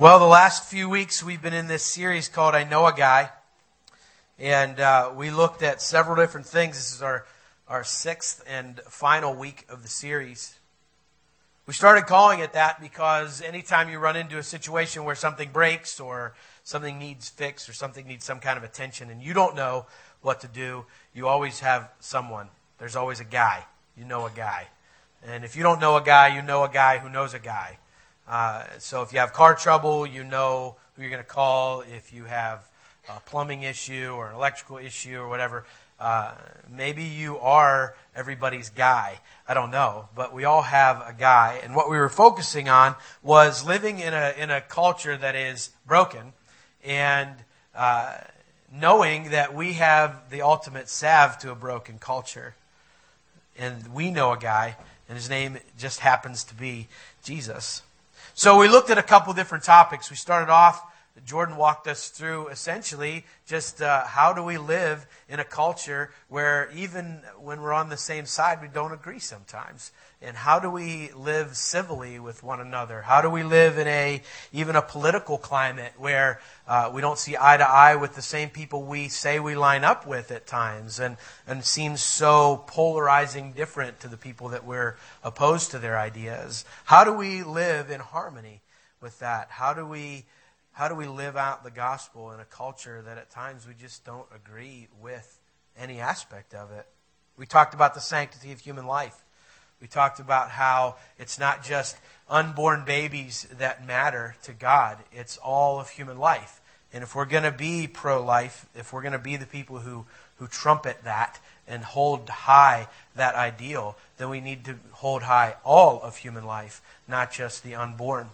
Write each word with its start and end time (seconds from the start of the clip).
Well, 0.00 0.20
the 0.20 0.26
last 0.26 0.62
few 0.62 0.88
weeks 0.88 1.24
we've 1.24 1.42
been 1.42 1.52
in 1.52 1.66
this 1.66 1.84
series 1.84 2.28
called 2.28 2.54
I 2.54 2.62
Know 2.62 2.86
a 2.86 2.92
Guy. 2.92 3.30
And 4.38 4.78
uh, 4.78 5.10
we 5.16 5.32
looked 5.32 5.60
at 5.60 5.82
several 5.82 6.14
different 6.14 6.46
things. 6.46 6.76
This 6.76 6.94
is 6.94 7.02
our, 7.02 7.26
our 7.66 7.82
sixth 7.82 8.44
and 8.46 8.78
final 8.88 9.34
week 9.34 9.66
of 9.68 9.82
the 9.82 9.88
series. 9.88 10.56
We 11.66 11.74
started 11.74 12.06
calling 12.06 12.38
it 12.38 12.52
that 12.52 12.80
because 12.80 13.42
anytime 13.42 13.90
you 13.90 13.98
run 13.98 14.14
into 14.14 14.38
a 14.38 14.42
situation 14.44 15.02
where 15.02 15.16
something 15.16 15.50
breaks 15.50 15.98
or 15.98 16.32
something 16.62 16.96
needs 17.00 17.28
fixed 17.28 17.68
or 17.68 17.72
something 17.72 18.06
needs 18.06 18.24
some 18.24 18.38
kind 18.38 18.56
of 18.56 18.62
attention 18.62 19.10
and 19.10 19.20
you 19.20 19.34
don't 19.34 19.56
know 19.56 19.86
what 20.22 20.42
to 20.42 20.46
do, 20.46 20.84
you 21.12 21.26
always 21.26 21.58
have 21.58 21.90
someone. 21.98 22.46
There's 22.78 22.94
always 22.94 23.18
a 23.18 23.24
guy. 23.24 23.64
You 23.96 24.04
know 24.04 24.26
a 24.26 24.30
guy. 24.30 24.68
And 25.26 25.44
if 25.44 25.56
you 25.56 25.64
don't 25.64 25.80
know 25.80 25.96
a 25.96 26.02
guy, 26.02 26.36
you 26.36 26.42
know 26.42 26.62
a 26.62 26.68
guy 26.68 26.98
who 26.98 27.08
knows 27.08 27.34
a 27.34 27.40
guy. 27.40 27.78
Uh, 28.28 28.64
so 28.78 29.00
if 29.02 29.12
you 29.12 29.20
have 29.20 29.32
car 29.32 29.54
trouble, 29.54 30.06
you 30.06 30.22
know 30.22 30.76
who 30.94 31.02
you're 31.02 31.10
going 31.10 31.22
to 31.22 31.28
call. 31.28 31.80
If 31.80 32.12
you 32.12 32.24
have 32.24 32.68
a 33.08 33.20
plumbing 33.20 33.62
issue 33.62 34.10
or 34.14 34.28
an 34.28 34.34
electrical 34.34 34.76
issue 34.76 35.18
or 35.18 35.28
whatever, 35.28 35.64
uh, 35.98 36.34
maybe 36.70 37.04
you 37.04 37.38
are 37.38 37.94
everybody's 38.14 38.68
guy. 38.68 39.18
I 39.48 39.54
don't 39.54 39.70
know, 39.70 40.10
but 40.14 40.34
we 40.34 40.44
all 40.44 40.60
have 40.60 40.98
a 40.98 41.14
guy. 41.18 41.60
And 41.64 41.74
what 41.74 41.88
we 41.88 41.96
were 41.96 42.10
focusing 42.10 42.68
on 42.68 42.96
was 43.22 43.64
living 43.66 43.98
in 43.98 44.12
a 44.12 44.34
in 44.36 44.50
a 44.50 44.60
culture 44.60 45.16
that 45.16 45.34
is 45.34 45.70
broken, 45.86 46.34
and 46.84 47.30
uh, 47.74 48.18
knowing 48.70 49.30
that 49.30 49.54
we 49.54 49.72
have 49.74 50.28
the 50.30 50.42
ultimate 50.42 50.90
salve 50.90 51.38
to 51.38 51.50
a 51.50 51.54
broken 51.54 51.98
culture, 51.98 52.54
and 53.56 53.94
we 53.94 54.10
know 54.10 54.32
a 54.32 54.38
guy, 54.38 54.76
and 55.08 55.16
his 55.16 55.30
name 55.30 55.58
just 55.78 56.00
happens 56.00 56.44
to 56.44 56.54
be 56.54 56.88
Jesus. 57.24 57.82
So 58.38 58.56
we 58.56 58.68
looked 58.68 58.88
at 58.88 58.98
a 58.98 59.02
couple 59.02 59.32
different 59.32 59.64
topics. 59.64 60.10
We 60.10 60.14
started 60.14 60.48
off, 60.48 60.80
Jordan 61.24 61.56
walked 61.56 61.86
us 61.86 62.08
through 62.08 62.48
essentially 62.48 63.24
just 63.46 63.80
uh, 63.80 64.04
how 64.04 64.32
do 64.32 64.42
we 64.42 64.58
live 64.58 65.06
in 65.28 65.40
a 65.40 65.44
culture 65.44 66.10
where 66.28 66.70
even 66.74 67.22
when 67.38 67.60
we're 67.60 67.72
on 67.72 67.88
the 67.88 67.96
same 67.96 68.26
side, 68.26 68.60
we 68.60 68.68
don't 68.68 68.92
agree 68.92 69.18
sometimes. 69.18 69.92
And 70.20 70.36
how 70.36 70.58
do 70.58 70.68
we 70.68 71.12
live 71.12 71.56
civilly 71.56 72.18
with 72.18 72.42
one 72.42 72.60
another? 72.60 73.02
How 73.02 73.22
do 73.22 73.30
we 73.30 73.44
live 73.44 73.78
in 73.78 73.86
a 73.86 74.20
even 74.52 74.74
a 74.74 74.82
political 74.82 75.38
climate 75.38 75.92
where 75.96 76.40
uh, 76.66 76.90
we 76.92 77.00
don't 77.00 77.18
see 77.18 77.36
eye 77.40 77.56
to 77.56 77.68
eye 77.68 77.94
with 77.94 78.16
the 78.16 78.22
same 78.22 78.50
people 78.50 78.82
we 78.82 79.08
say 79.08 79.38
we 79.38 79.54
line 79.54 79.84
up 79.84 80.06
with 80.08 80.32
at 80.32 80.46
times, 80.46 80.98
and 80.98 81.16
and 81.46 81.64
seems 81.64 82.02
so 82.02 82.64
polarizing 82.66 83.52
different 83.52 84.00
to 84.00 84.08
the 84.08 84.16
people 84.16 84.48
that 84.48 84.64
we're 84.64 84.96
opposed 85.22 85.70
to 85.70 85.78
their 85.78 85.96
ideas? 85.96 86.64
How 86.86 87.04
do 87.04 87.12
we 87.12 87.44
live 87.44 87.88
in 87.88 88.00
harmony 88.00 88.60
with 89.00 89.20
that? 89.20 89.48
How 89.50 89.72
do 89.72 89.86
we 89.86 90.24
how 90.78 90.86
do 90.86 90.94
we 90.94 91.08
live 91.08 91.36
out 91.36 91.64
the 91.64 91.72
gospel 91.72 92.30
in 92.30 92.38
a 92.38 92.44
culture 92.44 93.02
that 93.02 93.18
at 93.18 93.28
times 93.30 93.66
we 93.66 93.74
just 93.74 94.04
don't 94.04 94.28
agree 94.32 94.86
with 95.02 95.40
any 95.76 95.98
aspect 95.98 96.54
of 96.54 96.70
it? 96.70 96.86
We 97.36 97.46
talked 97.46 97.74
about 97.74 97.94
the 97.94 98.00
sanctity 98.00 98.52
of 98.52 98.60
human 98.60 98.86
life. 98.86 99.24
We 99.80 99.88
talked 99.88 100.20
about 100.20 100.50
how 100.50 100.94
it's 101.18 101.36
not 101.36 101.64
just 101.64 101.96
unborn 102.28 102.84
babies 102.84 103.48
that 103.58 103.84
matter 103.88 104.36
to 104.44 104.52
God, 104.52 104.98
it's 105.10 105.36
all 105.38 105.80
of 105.80 105.90
human 105.90 106.16
life. 106.16 106.60
And 106.92 107.02
if 107.02 107.12
we're 107.16 107.24
going 107.24 107.42
to 107.42 107.50
be 107.50 107.88
pro 107.88 108.24
life, 108.24 108.66
if 108.76 108.92
we're 108.92 109.02
going 109.02 109.10
to 109.10 109.18
be 109.18 109.34
the 109.34 109.46
people 109.46 109.80
who, 109.80 110.06
who 110.36 110.46
trumpet 110.46 111.02
that 111.02 111.40
and 111.66 111.82
hold 111.82 112.28
high 112.28 112.86
that 113.16 113.34
ideal, 113.34 113.96
then 114.16 114.30
we 114.30 114.40
need 114.40 114.64
to 114.66 114.76
hold 114.92 115.24
high 115.24 115.56
all 115.64 116.00
of 116.02 116.18
human 116.18 116.44
life, 116.44 116.80
not 117.08 117.32
just 117.32 117.64
the 117.64 117.74
unborn. 117.74 118.28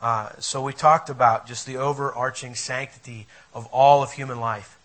Uh, 0.00 0.30
so 0.38 0.62
we 0.62 0.72
talked 0.72 1.10
about 1.10 1.46
just 1.46 1.66
the 1.66 1.76
overarching 1.76 2.54
sanctity 2.54 3.26
of 3.52 3.66
all 3.66 4.02
of 4.02 4.12
human 4.12 4.40
life. 4.40 4.78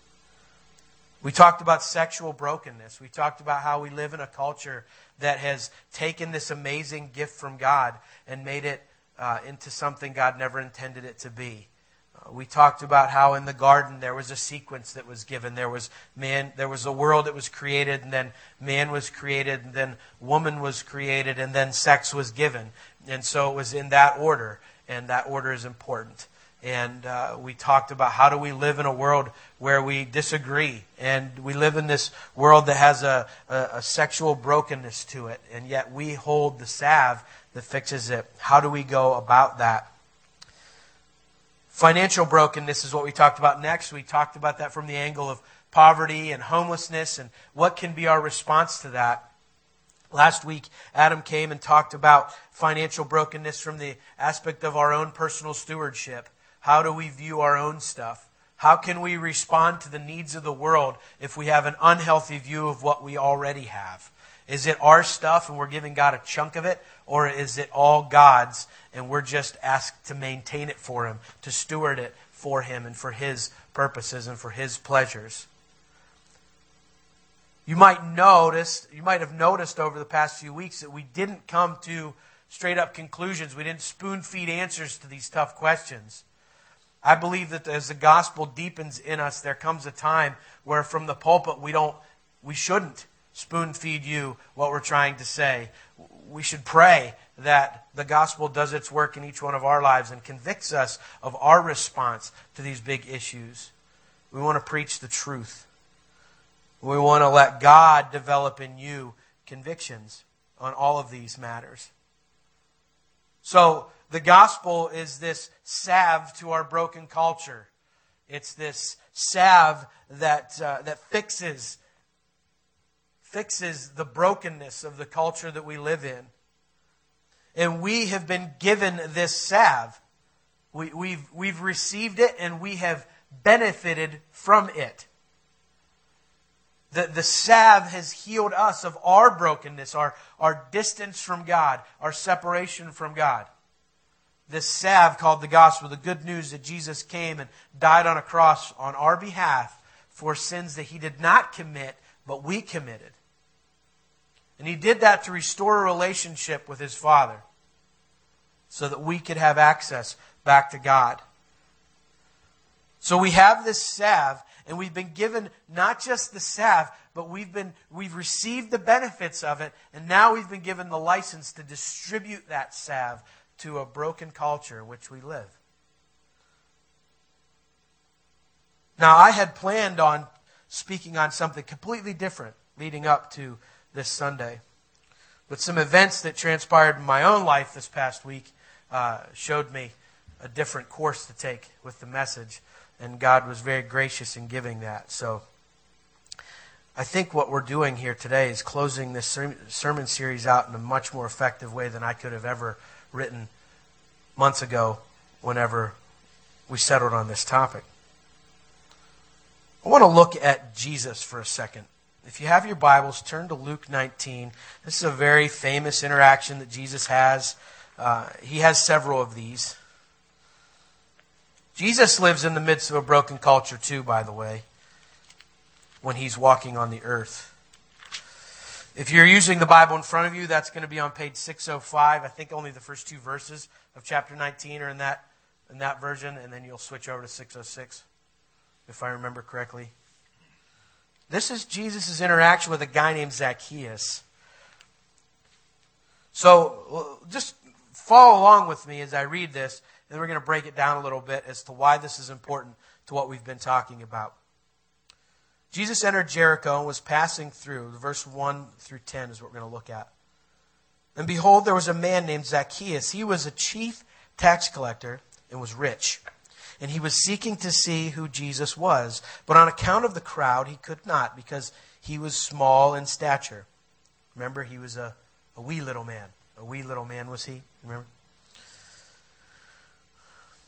We 1.22 1.32
talked 1.32 1.62
about 1.62 1.82
sexual 1.82 2.32
brokenness. 2.32 3.00
We 3.00 3.08
talked 3.08 3.40
about 3.40 3.62
how 3.62 3.80
we 3.80 3.90
live 3.90 4.14
in 4.14 4.20
a 4.20 4.26
culture 4.26 4.84
that 5.18 5.38
has 5.38 5.70
taken 5.92 6.32
this 6.32 6.50
amazing 6.50 7.10
gift 7.14 7.32
from 7.32 7.56
God 7.56 7.94
and 8.28 8.44
made 8.44 8.64
it 8.64 8.82
uh, 9.18 9.38
into 9.46 9.70
something 9.70 10.12
God 10.12 10.38
never 10.38 10.60
intended 10.60 11.04
it 11.04 11.18
to 11.20 11.30
be. 11.30 11.66
Uh, 12.14 12.32
we 12.32 12.44
talked 12.44 12.82
about 12.82 13.10
how 13.10 13.34
in 13.34 13.46
the 13.46 13.52
garden 13.52 14.00
there 14.00 14.14
was 14.14 14.30
a 14.30 14.36
sequence 14.36 14.92
that 14.92 15.06
was 15.06 15.24
given. 15.24 15.54
There 15.54 15.70
was 15.70 15.90
man, 16.14 16.52
there 16.56 16.68
was 16.68 16.84
a 16.84 16.92
world 16.92 17.24
that 17.24 17.34
was 17.34 17.48
created, 17.48 18.02
and 18.02 18.12
then 18.12 18.32
man 18.60 18.90
was 18.90 19.10
created, 19.10 19.64
and 19.64 19.74
then 19.74 19.96
woman 20.20 20.60
was 20.60 20.82
created, 20.82 21.38
and 21.38 21.54
then 21.54 21.72
sex 21.72 22.14
was 22.14 22.30
given. 22.30 22.70
And 23.08 23.24
so 23.24 23.50
it 23.50 23.56
was 23.56 23.72
in 23.72 23.88
that 23.88 24.18
order, 24.18 24.60
and 24.88 25.08
that 25.08 25.26
order 25.26 25.52
is 25.52 25.64
important. 25.64 26.26
And 26.62 27.04
uh, 27.06 27.36
we 27.40 27.54
talked 27.54 27.90
about 27.90 28.12
how 28.12 28.28
do 28.28 28.38
we 28.38 28.52
live 28.52 28.78
in 28.78 28.86
a 28.86 28.92
world 28.92 29.30
where 29.58 29.82
we 29.82 30.04
disagree 30.04 30.82
and 30.98 31.38
we 31.38 31.54
live 31.54 31.76
in 31.76 31.86
this 31.86 32.10
world 32.34 32.66
that 32.66 32.76
has 32.76 33.02
a, 33.02 33.28
a, 33.48 33.68
a, 33.74 33.82
sexual 33.82 34.34
brokenness 34.34 35.04
to 35.04 35.28
it 35.28 35.40
and 35.52 35.68
yet 35.68 35.92
we 35.92 36.14
hold 36.14 36.58
the 36.58 36.66
salve 36.66 37.22
that 37.54 37.62
fixes 37.62 38.10
it. 38.10 38.26
How 38.38 38.60
do 38.60 38.68
we 38.68 38.82
go 38.82 39.14
about 39.14 39.58
that? 39.58 39.92
Financial 41.68 42.24
brokenness 42.24 42.84
is 42.84 42.94
what 42.94 43.04
we 43.04 43.12
talked 43.12 43.38
about 43.38 43.60
next. 43.60 43.92
We 43.92 44.02
talked 44.02 44.34
about 44.34 44.58
that 44.58 44.72
from 44.72 44.86
the 44.86 44.96
angle 44.96 45.28
of 45.28 45.40
poverty 45.70 46.32
and 46.32 46.42
homelessness 46.42 47.18
and 47.18 47.30
what 47.52 47.76
can 47.76 47.92
be 47.92 48.06
our 48.06 48.20
response 48.20 48.80
to 48.80 48.88
that 48.88 49.30
Last 50.12 50.44
week, 50.44 50.64
Adam 50.94 51.22
came 51.22 51.50
and 51.50 51.60
talked 51.60 51.94
about 51.94 52.32
financial 52.50 53.04
brokenness 53.04 53.60
from 53.60 53.78
the 53.78 53.96
aspect 54.18 54.64
of 54.64 54.76
our 54.76 54.92
own 54.92 55.10
personal 55.10 55.54
stewardship. 55.54 56.28
How 56.60 56.82
do 56.82 56.92
we 56.92 57.08
view 57.08 57.40
our 57.40 57.56
own 57.56 57.80
stuff? 57.80 58.28
How 58.56 58.76
can 58.76 59.00
we 59.00 59.16
respond 59.16 59.80
to 59.82 59.90
the 59.90 59.98
needs 59.98 60.34
of 60.34 60.42
the 60.42 60.52
world 60.52 60.96
if 61.20 61.36
we 61.36 61.46
have 61.46 61.66
an 61.66 61.74
unhealthy 61.82 62.38
view 62.38 62.68
of 62.68 62.82
what 62.82 63.04
we 63.04 63.18
already 63.18 63.64
have? 63.64 64.10
Is 64.48 64.66
it 64.66 64.78
our 64.80 65.02
stuff 65.02 65.48
and 65.48 65.58
we're 65.58 65.66
giving 65.66 65.94
God 65.94 66.14
a 66.14 66.22
chunk 66.24 66.56
of 66.56 66.64
it? 66.64 66.80
Or 67.04 67.28
is 67.28 67.58
it 67.58 67.68
all 67.72 68.04
God's 68.04 68.66
and 68.94 69.08
we're 69.08 69.22
just 69.22 69.56
asked 69.62 70.06
to 70.06 70.14
maintain 70.14 70.68
it 70.68 70.78
for 70.78 71.06
Him, 71.06 71.18
to 71.42 71.50
steward 71.50 71.98
it 71.98 72.14
for 72.30 72.62
Him 72.62 72.86
and 72.86 72.96
for 72.96 73.12
His 73.12 73.50
purposes 73.74 74.26
and 74.26 74.38
for 74.38 74.50
His 74.50 74.78
pleasures? 74.78 75.46
You 77.66 77.74
might 77.74 78.04
notice, 78.14 78.86
you 78.92 79.02
might 79.02 79.20
have 79.20 79.34
noticed 79.34 79.80
over 79.80 79.98
the 79.98 80.04
past 80.04 80.40
few 80.40 80.54
weeks 80.54 80.80
that 80.80 80.92
we 80.92 81.02
didn't 81.02 81.48
come 81.48 81.76
to 81.82 82.14
straight 82.48 82.78
up 82.78 82.94
conclusions. 82.94 83.56
We 83.56 83.64
didn't 83.64 83.80
spoon 83.80 84.22
feed 84.22 84.48
answers 84.48 84.98
to 84.98 85.08
these 85.08 85.28
tough 85.28 85.56
questions. 85.56 86.22
I 87.02 87.16
believe 87.16 87.50
that 87.50 87.66
as 87.66 87.88
the 87.88 87.94
gospel 87.94 88.46
deepens 88.46 89.00
in 89.00 89.18
us, 89.18 89.40
there 89.40 89.54
comes 89.54 89.84
a 89.84 89.90
time 89.90 90.36
where 90.62 90.84
from 90.84 91.06
the 91.06 91.14
pulpit 91.14 91.60
we 91.60 91.72
don't, 91.72 91.96
we 92.40 92.54
shouldn't 92.54 93.06
spoon 93.32 93.74
feed 93.74 94.04
you 94.04 94.36
what 94.54 94.70
we're 94.70 94.80
trying 94.80 95.16
to 95.16 95.24
say. 95.24 95.70
We 96.30 96.42
should 96.42 96.64
pray 96.64 97.14
that 97.36 97.86
the 97.94 98.04
gospel 98.04 98.48
does 98.48 98.72
its 98.72 98.92
work 98.92 99.16
in 99.16 99.24
each 99.24 99.42
one 99.42 99.56
of 99.56 99.64
our 99.64 99.82
lives 99.82 100.12
and 100.12 100.22
convicts 100.22 100.72
us 100.72 101.00
of 101.20 101.36
our 101.40 101.60
response 101.60 102.30
to 102.54 102.62
these 102.62 102.80
big 102.80 103.06
issues. 103.08 103.72
We 104.30 104.40
want 104.40 104.56
to 104.56 104.70
preach 104.70 105.00
the 105.00 105.08
truth. 105.08 105.65
We 106.80 106.98
want 106.98 107.22
to 107.22 107.28
let 107.28 107.60
God 107.60 108.12
develop 108.12 108.60
in 108.60 108.78
you 108.78 109.14
convictions 109.46 110.24
on 110.58 110.74
all 110.74 110.98
of 110.98 111.10
these 111.10 111.38
matters. 111.38 111.90
So, 113.42 113.86
the 114.10 114.20
gospel 114.20 114.88
is 114.88 115.18
this 115.18 115.50
salve 115.64 116.32
to 116.38 116.50
our 116.50 116.64
broken 116.64 117.06
culture. 117.06 117.68
It's 118.28 118.54
this 118.54 118.96
salve 119.12 119.86
that, 120.10 120.60
uh, 120.60 120.82
that 120.82 120.98
fixes, 121.10 121.78
fixes 123.22 123.90
the 123.90 124.04
brokenness 124.04 124.84
of 124.84 124.96
the 124.96 125.06
culture 125.06 125.50
that 125.50 125.64
we 125.64 125.76
live 125.76 126.04
in. 126.04 126.26
And 127.54 127.80
we 127.80 128.06
have 128.06 128.26
been 128.26 128.52
given 128.60 129.00
this 129.08 129.34
salve. 129.36 130.00
We, 130.72 130.92
we've, 130.92 131.32
we've 131.32 131.60
received 131.60 132.18
it 132.18 132.34
and 132.38 132.60
we 132.60 132.76
have 132.76 133.06
benefited 133.42 134.20
from 134.30 134.70
it. 134.74 135.06
The, 136.96 137.10
the 137.12 137.22
salve 137.22 137.84
has 137.84 138.10
healed 138.10 138.52
us 138.52 138.84
of 138.84 138.96
our 139.04 139.36
brokenness, 139.36 139.94
our, 139.94 140.14
our 140.40 140.66
distance 140.72 141.20
from 141.20 141.44
God, 141.44 141.80
our 142.00 142.12
separation 142.12 142.90
from 142.90 143.14
God 143.14 143.46
this 144.48 144.66
salve 144.66 145.18
called 145.18 145.40
the 145.40 145.48
gospel, 145.48 145.88
the 145.88 145.96
good 145.96 146.24
news 146.24 146.50
that 146.50 146.62
Jesus 146.62 147.02
came 147.02 147.40
and 147.40 147.50
died 147.78 148.06
on 148.06 148.16
a 148.16 148.22
cross 148.22 148.72
on 148.78 148.94
our 148.94 149.16
behalf 149.16 149.80
for 150.08 150.34
sins 150.34 150.76
that 150.76 150.84
he 150.84 150.98
did 150.98 151.20
not 151.20 151.52
commit, 151.52 151.96
but 152.26 152.44
we 152.44 152.62
committed. 152.62 153.12
And 154.58 154.66
he 154.68 154.76
did 154.76 155.00
that 155.00 155.24
to 155.24 155.32
restore 155.32 155.82
a 155.82 155.84
relationship 155.84 156.68
with 156.68 156.78
his 156.78 156.94
Father 156.94 157.42
so 158.68 158.88
that 158.88 159.02
we 159.02 159.18
could 159.18 159.36
have 159.36 159.58
access 159.58 160.16
back 160.44 160.70
to 160.70 160.78
God. 160.78 161.20
So 163.00 163.18
we 163.18 163.32
have 163.32 163.64
this 163.64 163.82
salve, 163.82 164.42
and 164.66 164.76
we've 164.78 164.94
been 164.94 165.12
given 165.14 165.50
not 165.72 166.02
just 166.02 166.32
the 166.32 166.40
salve, 166.40 166.88
but 167.14 167.28
we've 167.28 167.52
been 167.52 167.72
we've 167.90 168.14
received 168.14 168.70
the 168.70 168.78
benefits 168.78 169.42
of 169.44 169.60
it, 169.60 169.72
and 169.92 170.08
now 170.08 170.34
we've 170.34 170.50
been 170.50 170.60
given 170.60 170.88
the 170.88 170.98
license 170.98 171.52
to 171.52 171.62
distribute 171.62 172.48
that 172.48 172.74
salve 172.74 173.22
to 173.58 173.78
a 173.78 173.86
broken 173.86 174.30
culture 174.30 174.78
in 174.78 174.88
which 174.88 175.10
we 175.10 175.20
live. 175.20 175.58
Now, 178.98 179.16
I 179.16 179.30
had 179.30 179.54
planned 179.54 180.00
on 180.00 180.26
speaking 180.68 181.16
on 181.16 181.30
something 181.30 181.64
completely 181.64 182.14
different 182.14 182.54
leading 182.78 183.06
up 183.06 183.30
to 183.32 183.58
this 183.94 184.08
Sunday. 184.08 184.60
But 185.48 185.60
some 185.60 185.78
events 185.78 186.22
that 186.22 186.36
transpired 186.36 186.96
in 186.96 187.04
my 187.04 187.22
own 187.22 187.44
life 187.44 187.72
this 187.74 187.88
past 187.88 188.24
week 188.24 188.52
uh, 188.90 189.20
showed 189.32 189.72
me 189.72 189.92
a 190.40 190.48
different 190.48 190.88
course 190.88 191.26
to 191.26 191.36
take 191.36 191.70
with 191.82 192.00
the 192.00 192.06
message, 192.06 192.60
and 193.00 193.18
God 193.18 193.46
was 193.46 193.60
very 193.60 193.82
gracious 193.82 194.36
in 194.36 194.46
giving 194.46 194.80
that. 194.80 195.10
So 195.10 195.42
I 196.96 197.04
think 197.04 197.34
what 197.34 197.50
we're 197.50 197.60
doing 197.60 197.96
here 197.96 198.14
today 198.14 198.50
is 198.50 198.62
closing 198.62 199.12
this 199.12 199.38
sermon 199.68 200.06
series 200.06 200.46
out 200.46 200.68
in 200.68 200.74
a 200.74 200.78
much 200.78 201.12
more 201.12 201.26
effective 201.26 201.74
way 201.74 201.88
than 201.88 202.02
I 202.02 202.14
could 202.14 202.32
have 202.32 202.44
ever 202.44 202.78
written 203.12 203.48
months 204.36 204.62
ago 204.62 204.98
whenever 205.42 205.92
we 206.68 206.78
settled 206.78 207.12
on 207.12 207.28
this 207.28 207.44
topic. 207.44 207.84
I 209.84 209.88
want 209.88 210.02
to 210.02 210.08
look 210.08 210.34
at 210.42 210.74
Jesus 210.74 211.22
for 211.22 211.38
a 211.38 211.44
second. 211.44 211.84
If 212.26 212.40
you 212.40 212.48
have 212.48 212.66
your 212.66 212.74
Bibles, 212.74 213.22
turn 213.22 213.46
to 213.48 213.54
Luke 213.54 213.88
19. 213.88 214.50
This 214.84 214.96
is 214.96 215.04
a 215.04 215.10
very 215.10 215.46
famous 215.46 216.02
interaction 216.02 216.58
that 216.58 216.68
Jesus 216.68 217.06
has. 217.06 217.54
Uh, 217.96 218.28
he 218.42 218.58
has 218.58 218.84
several 218.84 219.22
of 219.22 219.34
these. 219.34 219.76
Jesus 221.76 222.18
lives 222.18 222.42
in 222.42 222.54
the 222.54 222.60
midst 222.60 222.88
of 222.90 222.96
a 222.96 223.02
broken 223.02 223.36
culture, 223.36 223.76
too, 223.76 224.02
by 224.02 224.22
the 224.22 224.32
way, 224.32 224.62
when 226.00 226.16
he's 226.16 226.38
walking 226.38 226.78
on 226.78 226.88
the 226.88 227.02
earth. 227.02 227.52
If 228.96 229.12
you're 229.12 229.26
using 229.26 229.58
the 229.58 229.66
Bible 229.66 229.94
in 229.94 230.02
front 230.02 230.26
of 230.26 230.34
you, 230.34 230.46
that's 230.46 230.70
going 230.70 230.82
to 230.82 230.88
be 230.88 230.98
on 230.98 231.10
page 231.10 231.36
605. 231.36 232.24
I 232.24 232.28
think 232.28 232.50
only 232.50 232.70
the 232.70 232.80
first 232.80 233.06
two 233.06 233.18
verses 233.18 233.68
of 233.94 234.04
chapter 234.04 234.34
19 234.34 234.80
are 234.80 234.88
in 234.88 234.96
that, 234.98 235.26
in 235.70 235.76
that 235.78 236.00
version, 236.00 236.38
and 236.38 236.50
then 236.50 236.64
you'll 236.64 236.78
switch 236.78 237.10
over 237.10 237.20
to 237.20 237.28
606, 237.28 238.04
if 238.88 239.02
I 239.02 239.10
remember 239.10 239.42
correctly. 239.42 239.90
This 241.28 241.50
is 241.50 241.66
Jesus' 241.66 242.22
interaction 242.22 242.70
with 242.70 242.80
a 242.80 242.86
guy 242.86 243.12
named 243.12 243.34
Zacchaeus. 243.34 244.22
So 246.32 247.18
just 247.28 247.54
follow 247.92 248.40
along 248.40 248.66
with 248.66 248.86
me 248.86 249.02
as 249.02 249.12
I 249.12 249.22
read 249.22 249.52
this, 249.52 249.82
and 250.10 250.20
we're 250.20 250.26
going 250.26 250.40
to 250.40 250.44
break 250.44 250.66
it 250.66 250.76
down 250.76 250.98
a 250.98 251.02
little 251.02 251.20
bit 251.20 251.44
as 251.46 251.62
to 251.64 251.72
why 251.72 251.98
this 251.98 252.18
is 252.18 252.30
important 252.30 252.74
to 253.06 253.14
what 253.14 253.28
we've 253.28 253.44
been 253.44 253.58
talking 253.58 254.02
about. 254.02 254.34
Jesus 255.72 256.04
entered 256.04 256.28
Jericho 256.28 256.78
and 256.78 256.86
was 256.86 257.00
passing 257.00 257.50
through. 257.50 257.90
Verse 257.90 258.26
1 258.26 258.66
through 258.78 259.00
10 259.04 259.30
is 259.30 259.42
what 259.42 259.52
we're 259.52 259.58
going 259.58 259.70
to 259.70 259.74
look 259.74 259.90
at. 259.90 260.08
And 261.16 261.26
behold, 261.26 261.64
there 261.64 261.74
was 261.74 261.88
a 261.88 261.94
man 261.94 262.26
named 262.26 262.46
Zacchaeus. 262.46 263.12
He 263.12 263.24
was 263.24 263.46
a 263.46 263.50
chief 263.50 264.04
tax 264.36 264.68
collector 264.68 265.20
and 265.50 265.60
was 265.60 265.74
rich 265.74 266.20
and 266.80 266.90
he 266.90 267.00
was 267.00 267.14
seeking 267.14 267.56
to 267.56 267.70
see 267.70 268.10
who 268.10 268.28
Jesus 268.28 268.76
was. 268.76 269.22
But 269.46 269.56
on 269.56 269.68
account 269.68 270.04
of 270.04 270.14
the 270.14 270.20
crowd, 270.20 270.68
he 270.68 270.76
could 270.76 271.04
not 271.06 271.36
because 271.36 271.72
he 272.00 272.18
was 272.18 272.36
small 272.36 272.94
in 272.94 273.06
stature. 273.06 273.66
Remember, 274.34 274.62
he 274.62 274.78
was 274.78 274.96
a, 274.96 275.14
a 275.56 275.62
wee 275.62 275.80
little 275.80 276.04
man. 276.04 276.28
A 276.58 276.64
wee 276.64 276.82
little 276.82 277.04
man 277.04 277.30
was 277.30 277.44
he? 277.44 277.62
Remember? 277.82 278.06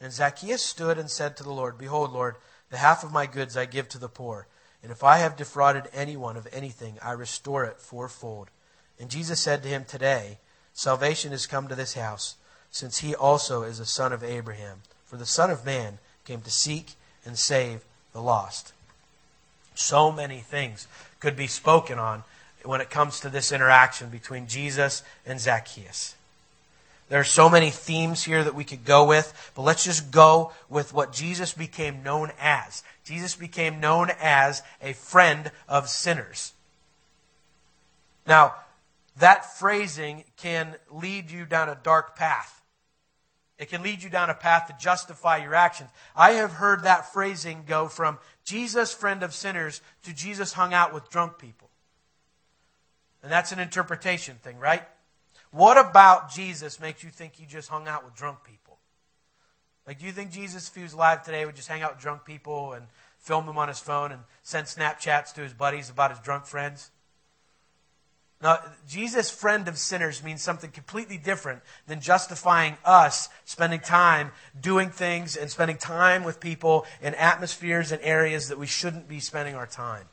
And 0.00 0.12
Zacchaeus 0.12 0.62
stood 0.62 0.98
and 0.98 1.10
said 1.10 1.36
to 1.36 1.42
the 1.42 1.52
Lord, 1.52 1.78
Behold, 1.78 2.12
Lord, 2.12 2.36
the 2.70 2.78
half 2.78 3.04
of 3.04 3.12
my 3.12 3.26
goods 3.26 3.56
I 3.56 3.64
give 3.64 3.88
to 3.90 3.98
the 3.98 4.08
poor. 4.08 4.46
And 4.82 4.92
if 4.92 5.02
I 5.02 5.18
have 5.18 5.36
defrauded 5.36 5.88
anyone 5.92 6.36
of 6.36 6.46
anything, 6.52 6.98
I 7.02 7.12
restore 7.12 7.64
it 7.64 7.80
fourfold. 7.80 8.50
And 9.00 9.10
Jesus 9.10 9.40
said 9.40 9.62
to 9.62 9.68
him, 9.68 9.84
Today 9.84 10.38
salvation 10.72 11.32
has 11.32 11.46
come 11.46 11.68
to 11.68 11.74
this 11.74 11.94
house, 11.94 12.36
since 12.70 12.98
he 12.98 13.14
also 13.14 13.62
is 13.62 13.80
a 13.80 13.86
son 13.86 14.12
of 14.12 14.22
Abraham. 14.22 14.82
For 15.06 15.16
the 15.16 15.26
Son 15.26 15.50
of 15.50 15.64
Man 15.64 15.98
came 16.24 16.40
to 16.42 16.50
seek 16.50 16.94
and 17.24 17.38
save 17.38 17.84
the 18.12 18.20
lost. 18.20 18.72
So 19.74 20.10
many 20.10 20.40
things 20.40 20.88
could 21.20 21.36
be 21.36 21.46
spoken 21.46 21.98
on 21.98 22.24
when 22.64 22.80
it 22.80 22.90
comes 22.90 23.20
to 23.20 23.28
this 23.28 23.52
interaction 23.52 24.08
between 24.08 24.46
Jesus 24.46 25.02
and 25.24 25.40
Zacchaeus. 25.40 26.16
There 27.08 27.20
are 27.20 27.24
so 27.24 27.48
many 27.48 27.70
themes 27.70 28.24
here 28.24 28.42
that 28.42 28.54
we 28.54 28.64
could 28.64 28.84
go 28.84 29.04
with, 29.04 29.52
but 29.54 29.62
let's 29.62 29.84
just 29.84 30.10
go 30.10 30.52
with 30.68 30.92
what 30.92 31.12
Jesus 31.12 31.52
became 31.52 32.02
known 32.02 32.32
as. 32.40 32.82
Jesus 33.04 33.36
became 33.36 33.78
known 33.78 34.10
as 34.20 34.62
a 34.82 34.92
friend 34.92 35.52
of 35.68 35.88
sinners. 35.88 36.52
Now, 38.26 38.56
that 39.18 39.56
phrasing 39.58 40.24
can 40.36 40.74
lead 40.90 41.30
you 41.30 41.46
down 41.46 41.68
a 41.68 41.78
dark 41.80 42.16
path. 42.16 42.60
It 43.58 43.70
can 43.70 43.82
lead 43.82 44.02
you 44.02 44.10
down 44.10 44.28
a 44.28 44.34
path 44.34 44.66
to 44.66 44.76
justify 44.78 45.38
your 45.38 45.54
actions. 45.54 45.90
I 46.14 46.32
have 46.32 46.52
heard 46.52 46.82
that 46.82 47.12
phrasing 47.12 47.64
go 47.66 47.88
from 47.88 48.18
Jesus, 48.44 48.92
friend 48.92 49.22
of 49.22 49.32
sinners, 49.32 49.80
to 50.02 50.12
Jesus 50.12 50.52
hung 50.52 50.74
out 50.74 50.92
with 50.92 51.08
drunk 51.08 51.38
people. 51.38 51.70
And 53.22 53.32
that's 53.32 53.52
an 53.52 53.58
interpretation 53.58 54.36
thing, 54.42 54.58
right? 54.58 54.82
What 55.56 55.78
about 55.78 56.30
Jesus 56.30 56.78
makes 56.78 57.02
you 57.02 57.08
think 57.08 57.34
he 57.36 57.46
just 57.46 57.70
hung 57.70 57.88
out 57.88 58.04
with 58.04 58.14
drunk 58.14 58.40
people? 58.44 58.76
Like, 59.86 59.98
do 59.98 60.04
you 60.04 60.12
think 60.12 60.30
Jesus, 60.30 60.68
if 60.68 60.74
he 60.74 60.82
was 60.82 60.92
alive 60.92 61.22
today, 61.22 61.46
would 61.46 61.56
just 61.56 61.68
hang 61.68 61.80
out 61.80 61.94
with 61.94 62.02
drunk 62.02 62.26
people 62.26 62.74
and 62.74 62.84
film 63.20 63.46
them 63.46 63.56
on 63.56 63.68
his 63.68 63.78
phone 63.78 64.12
and 64.12 64.20
send 64.42 64.66
Snapchats 64.66 65.32
to 65.32 65.40
his 65.40 65.54
buddies 65.54 65.88
about 65.88 66.10
his 66.10 66.20
drunk 66.20 66.44
friends? 66.44 66.90
Now, 68.42 68.58
Jesus, 68.86 69.30
friend 69.30 69.66
of 69.66 69.78
sinners, 69.78 70.22
means 70.22 70.42
something 70.42 70.70
completely 70.70 71.16
different 71.16 71.62
than 71.86 72.02
justifying 72.02 72.76
us 72.84 73.30
spending 73.46 73.80
time 73.80 74.32
doing 74.60 74.90
things 74.90 75.38
and 75.38 75.50
spending 75.50 75.78
time 75.78 76.22
with 76.22 76.38
people 76.38 76.84
in 77.00 77.14
atmospheres 77.14 77.92
and 77.92 78.02
areas 78.02 78.48
that 78.48 78.58
we 78.58 78.66
shouldn't 78.66 79.08
be 79.08 79.20
spending 79.20 79.54
our 79.54 79.66
time. 79.66 80.06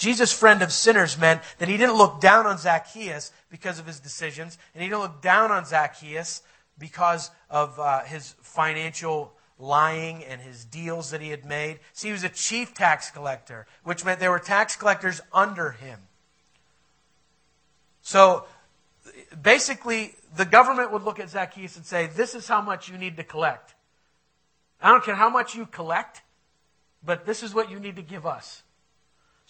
Jesus, 0.00 0.32
friend 0.32 0.62
of 0.62 0.72
sinners, 0.72 1.18
meant 1.18 1.42
that 1.58 1.68
he 1.68 1.76
didn't 1.76 1.98
look 1.98 2.22
down 2.22 2.46
on 2.46 2.56
Zacchaeus 2.56 3.32
because 3.50 3.78
of 3.78 3.86
his 3.86 4.00
decisions, 4.00 4.56
and 4.72 4.82
he 4.82 4.88
didn't 4.88 5.02
look 5.02 5.20
down 5.20 5.52
on 5.52 5.66
Zacchaeus 5.66 6.42
because 6.78 7.30
of 7.50 7.78
uh, 7.78 8.00
his 8.04 8.34
financial 8.40 9.34
lying 9.58 10.24
and 10.24 10.40
his 10.40 10.64
deals 10.64 11.10
that 11.10 11.20
he 11.20 11.28
had 11.28 11.44
made. 11.44 11.80
See, 11.92 12.08
he 12.08 12.12
was 12.12 12.24
a 12.24 12.30
chief 12.30 12.72
tax 12.72 13.10
collector, 13.10 13.66
which 13.84 14.02
meant 14.02 14.20
there 14.20 14.30
were 14.30 14.38
tax 14.38 14.74
collectors 14.74 15.20
under 15.34 15.72
him. 15.72 16.00
So 18.00 18.46
basically, 19.42 20.14
the 20.34 20.46
government 20.46 20.92
would 20.92 21.02
look 21.02 21.20
at 21.20 21.28
Zacchaeus 21.28 21.76
and 21.76 21.84
say, 21.84 22.06
This 22.06 22.34
is 22.34 22.48
how 22.48 22.62
much 22.62 22.88
you 22.88 22.96
need 22.96 23.18
to 23.18 23.22
collect. 23.22 23.74
I 24.80 24.88
don't 24.88 25.04
care 25.04 25.14
how 25.14 25.28
much 25.28 25.54
you 25.54 25.66
collect, 25.66 26.22
but 27.04 27.26
this 27.26 27.42
is 27.42 27.52
what 27.52 27.70
you 27.70 27.78
need 27.78 27.96
to 27.96 28.02
give 28.02 28.24
us. 28.24 28.62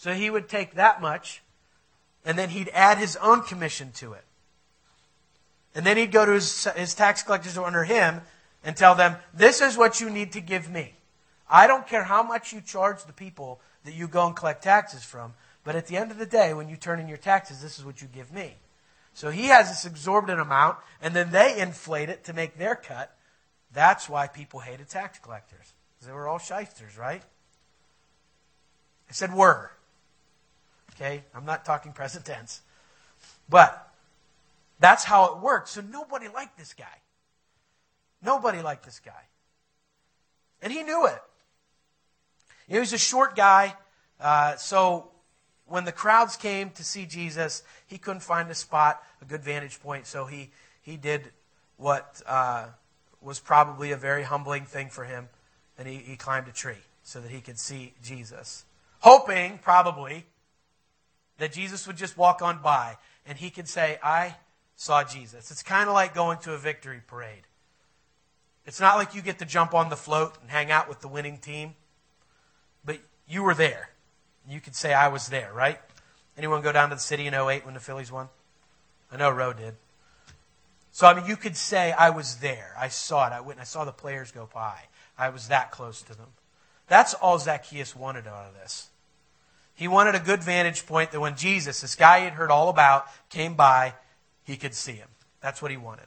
So 0.01 0.15
he 0.15 0.31
would 0.31 0.49
take 0.49 0.77
that 0.77 1.03
much, 1.03 1.43
and 2.25 2.39
then 2.39 2.49
he'd 2.49 2.71
add 2.71 2.97
his 2.97 3.17
own 3.17 3.43
commission 3.43 3.93
to 3.97 4.15
it. 4.15 4.25
And 5.75 5.85
then 5.85 5.99
he'd 5.99 6.11
go 6.11 6.25
to 6.25 6.33
his, 6.33 6.65
his 6.75 6.95
tax 6.95 7.23
collectors 7.23 7.59
under 7.59 7.85
him 7.85 8.23
and 8.65 8.75
tell 8.75 8.95
them, 8.95 9.17
This 9.35 9.61
is 9.61 9.77
what 9.77 10.01
you 10.01 10.09
need 10.09 10.33
to 10.33 10.41
give 10.41 10.71
me. 10.71 10.95
I 11.51 11.67
don't 11.67 11.87
care 11.87 12.05
how 12.05 12.23
much 12.23 12.51
you 12.51 12.63
charge 12.63 13.05
the 13.05 13.13
people 13.13 13.61
that 13.85 13.93
you 13.93 14.09
go 14.09 14.27
and 14.27 14.35
collect 14.35 14.65
taxes 14.65 15.05
from. 15.05 15.35
But 15.65 15.77
at 15.77 15.87
the 15.87 15.99
end 15.99 16.11
of 16.11 16.17
the 16.17 16.25
day, 16.25 16.55
when 16.55 16.71
you 16.71 16.77
turn 16.77 16.99
in 16.99 17.07
your 17.07 17.19
taxes, 17.19 17.61
this 17.61 17.79
is 17.79 17.85
what 17.85 18.01
you 18.01 18.09
give 18.09 18.33
me. 18.33 18.55
So 19.13 19.29
he 19.29 19.49
has 19.49 19.69
this 19.69 19.85
exorbitant 19.85 20.41
amount, 20.41 20.79
and 21.03 21.13
then 21.13 21.31
they 21.31 21.61
inflate 21.61 22.09
it 22.09 22.25
to 22.25 22.33
make 22.33 22.57
their 22.57 22.75
cut. 22.75 23.15
That's 23.75 24.09
why 24.09 24.29
people 24.29 24.61
hated 24.61 24.89
tax 24.89 25.19
collectors. 25.19 25.75
They 26.07 26.11
were 26.11 26.27
all 26.27 26.39
shysters, 26.39 26.97
right? 26.97 27.23
I 29.11 29.13
said 29.13 29.35
were. 29.35 29.73
Okay? 31.01 31.25
I'm 31.35 31.45
not 31.45 31.65
talking 31.65 31.93
present 31.93 32.25
tense. 32.25 32.61
But 33.49 33.89
that's 34.79 35.05
how 35.05 35.33
it 35.33 35.43
worked. 35.43 35.69
So 35.69 35.81
nobody 35.81 36.29
liked 36.29 36.59
this 36.59 36.75
guy. 36.75 36.85
Nobody 38.23 38.61
liked 38.61 38.85
this 38.85 39.01
guy. 39.01 39.23
And 40.63 40.73
he 40.73 40.83
knew 40.83 41.07
it. 41.07 41.23
He 42.69 42.79
was 42.79 42.93
a 42.93 42.99
short 42.99 43.35
guy, 43.35 43.75
uh, 44.21 44.55
so 44.57 45.09
when 45.67 45.85
the 45.85 45.93
crowds 45.93 46.37
came 46.37 46.71
to 46.71 46.85
see 46.85 47.05
Jesus, 47.05 47.65
he 47.87 47.99
couldn't 47.99 48.21
find 48.21 48.49
a 48.49 48.55
spot, 48.55 49.03
a 49.21 49.25
good 49.25 49.43
vantage 49.43 49.81
point, 49.81 50.07
so 50.07 50.27
he, 50.27 50.51
he 50.83 50.97
did 50.97 51.31
what 51.79 52.23
uh, 52.27 52.67
was 53.21 53.41
probably 53.41 53.91
a 53.91 53.97
very 53.97 54.23
humbling 54.23 54.67
thing 54.67 54.89
for 54.89 55.05
him, 55.05 55.29
and 55.79 55.89
he, 55.89 55.97
he 55.97 56.17
climbed 56.17 56.47
a 56.47 56.53
tree 56.53 56.85
so 57.03 57.21
that 57.21 57.31
he 57.31 57.41
could 57.41 57.59
see 57.59 57.95
Jesus. 58.05 58.65
hoping, 59.01 59.59
probably, 59.59 60.27
that 61.41 61.53
Jesus 61.53 61.87
would 61.87 61.97
just 61.97 62.19
walk 62.19 62.43
on 62.43 62.61
by 62.63 62.99
and 63.27 63.39
he 63.39 63.49
could 63.49 63.67
say, 63.67 63.99
I 64.03 64.37
saw 64.77 65.03
Jesus. 65.03 65.51
It's 65.51 65.63
kind 65.63 65.89
of 65.89 65.95
like 65.95 66.15
going 66.15 66.39
to 66.41 66.53
a 66.53 66.59
victory 66.59 67.01
parade. 67.07 67.47
It's 68.67 68.79
not 68.79 68.97
like 68.97 69.15
you 69.15 69.23
get 69.23 69.39
to 69.39 69.47
jump 69.47 69.75
on 69.75 69.89
the 69.89 69.97
float 69.97 70.37
and 70.43 70.51
hang 70.51 70.71
out 70.71 70.87
with 70.87 71.01
the 71.01 71.09
winning 71.09 71.39
team, 71.39 71.75
but 72.85 72.99
you 73.27 73.43
were 73.43 73.55
there. 73.55 73.89
You 74.49 74.61
could 74.61 74.75
say, 74.75 74.93
I 74.93 75.09
was 75.09 75.29
there, 75.29 75.51
right? 75.55 75.79
Anyone 76.37 76.61
go 76.61 76.73
down 76.73 76.91
to 76.91 76.95
the 76.95 77.01
city 77.01 77.27
in 77.27 77.33
08 77.33 77.65
when 77.65 77.75
the 77.75 77.81
Phillies 77.81 78.13
won? 78.13 78.29
I 79.11 79.17
know 79.17 79.31
Roe 79.31 79.55
did. 79.55 79.75
So, 80.93 81.07
I 81.07 81.15
mean, 81.15 81.25
you 81.25 81.37
could 81.37 81.57
say, 81.57 81.93
I 81.93 82.11
was 82.11 82.37
there. 82.37 82.75
I 82.79 82.89
saw 82.89 83.27
it. 83.27 83.33
I 83.33 83.41
went 83.41 83.61
I 83.61 83.65
saw 83.65 83.85
the 83.85 83.93
players 83.93 84.31
go 84.31 84.49
by. 84.53 84.83
I 85.17 85.31
was 85.31 85.49
that 85.49 85.71
close 85.71 86.03
to 86.03 86.15
them. 86.15 86.29
That's 86.87 87.15
all 87.15 87.39
Zacchaeus 87.39 87.97
wanted 87.97 88.27
out 88.27 88.49
of 88.49 88.55
this. 88.55 88.90
He 89.81 89.89
wanted 89.89 90.15
a 90.15 90.21
good 90.21 90.45
vantage 90.45 90.85
point 90.85 91.11
that 91.11 91.21
when 91.21 91.37
Jesus, 91.37 91.81
this 91.81 91.95
guy 91.95 92.19
he 92.19 92.25
had 92.27 92.35
heard 92.35 92.51
all 92.51 92.69
about, 92.69 93.07
came 93.31 93.55
by, 93.55 93.95
he 94.45 94.59
could 94.59 94.75
see 94.75 94.93
him. 94.93 95.09
That's 95.41 95.63
what 95.63 95.71
he 95.71 95.79
wanted. 95.79 96.05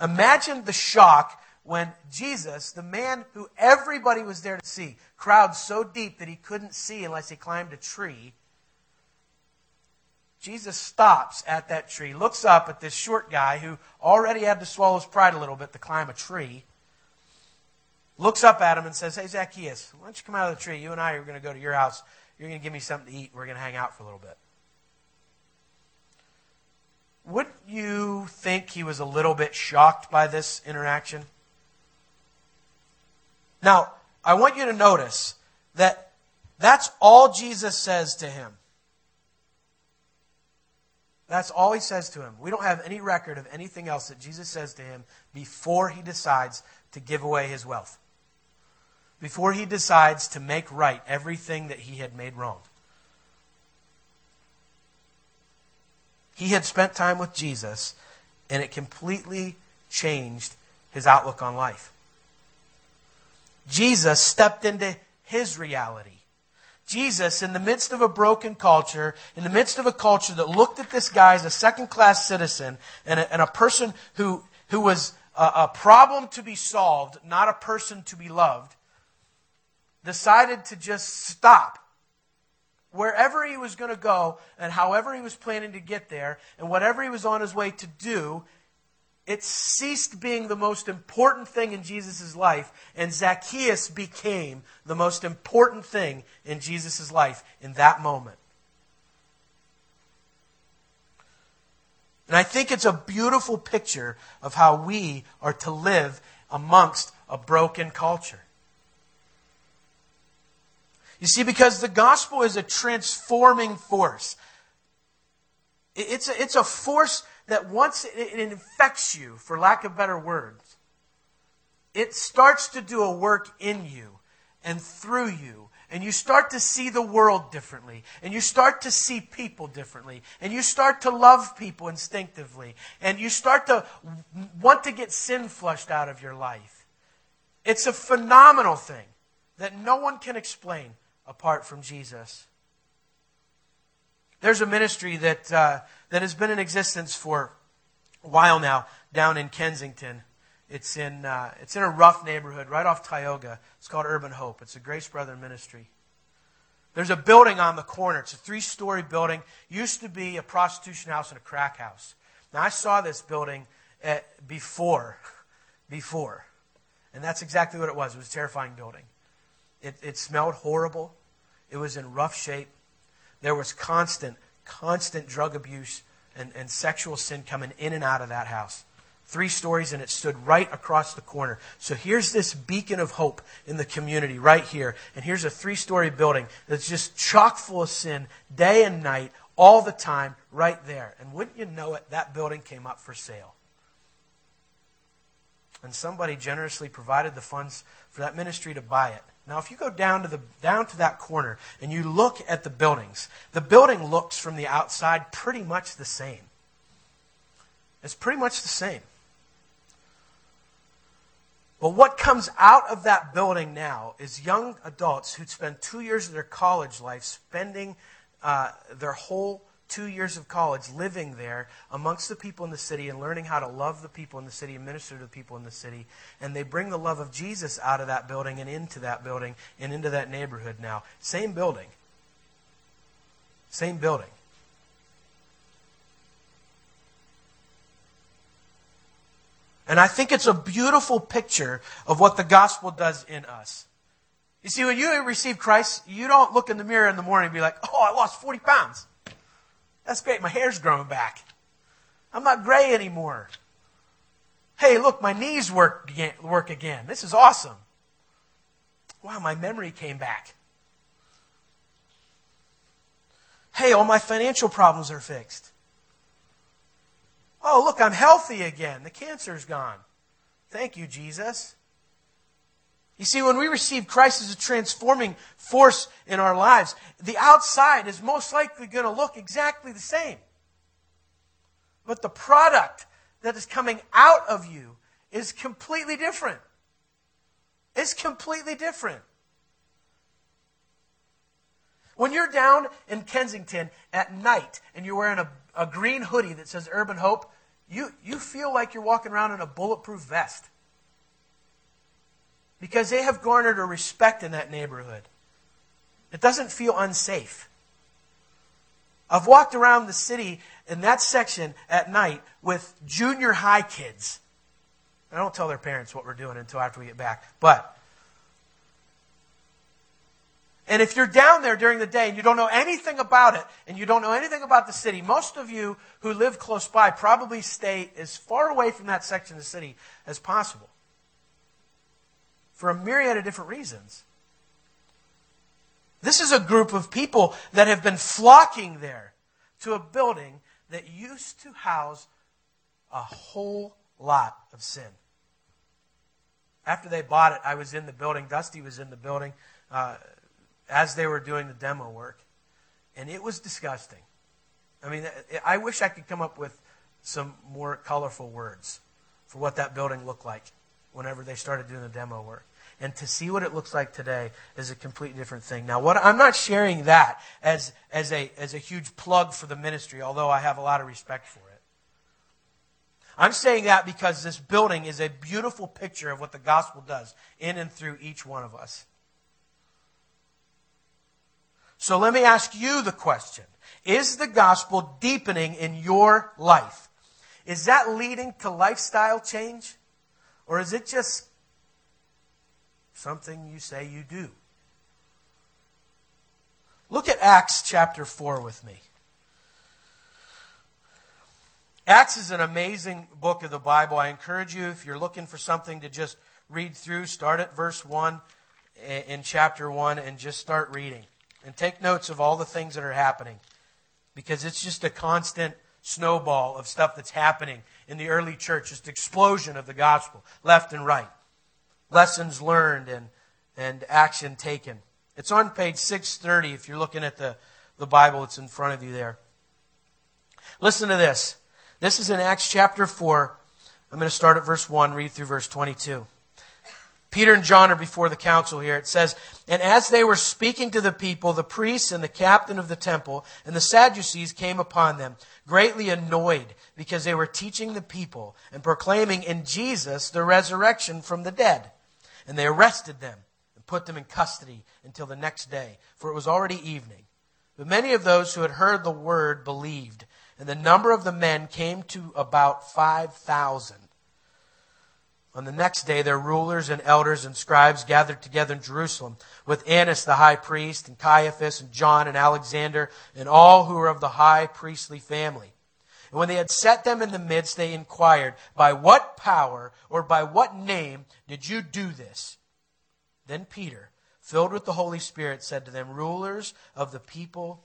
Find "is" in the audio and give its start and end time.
112.42-112.56, 214.18-214.44, 257.22-257.32, 278.08-278.22, 283.56-283.66, 285.30-285.52, 336.40-336.50, 364.76-364.90, 375.06-375.18, 384.04-384.36, 387.64-387.86, 390.80-390.92, 402.38-402.50, 432.18-432.30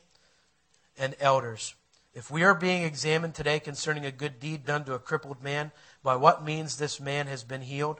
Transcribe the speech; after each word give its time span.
and 0.97 1.15
elders, 1.19 1.73
if 2.13 2.31
we 2.31 2.43
are 2.43 2.55
being 2.55 2.84
examined 2.84 3.36
today 3.36 3.60
concerning 3.60 4.05
a 4.05 4.12
good 4.12 4.39
deed 4.39 4.65
done 4.65 4.86
to 4.86 4.93
a 4.93 4.99
crippled 4.99 5.43
man, 5.43 5.71
by 6.01 6.15
what 6.15 6.45
means 6.45 6.77
this 6.77 6.99
man 6.99 7.27
has 7.27 7.43
been 7.43 7.62
healed, 7.62 7.99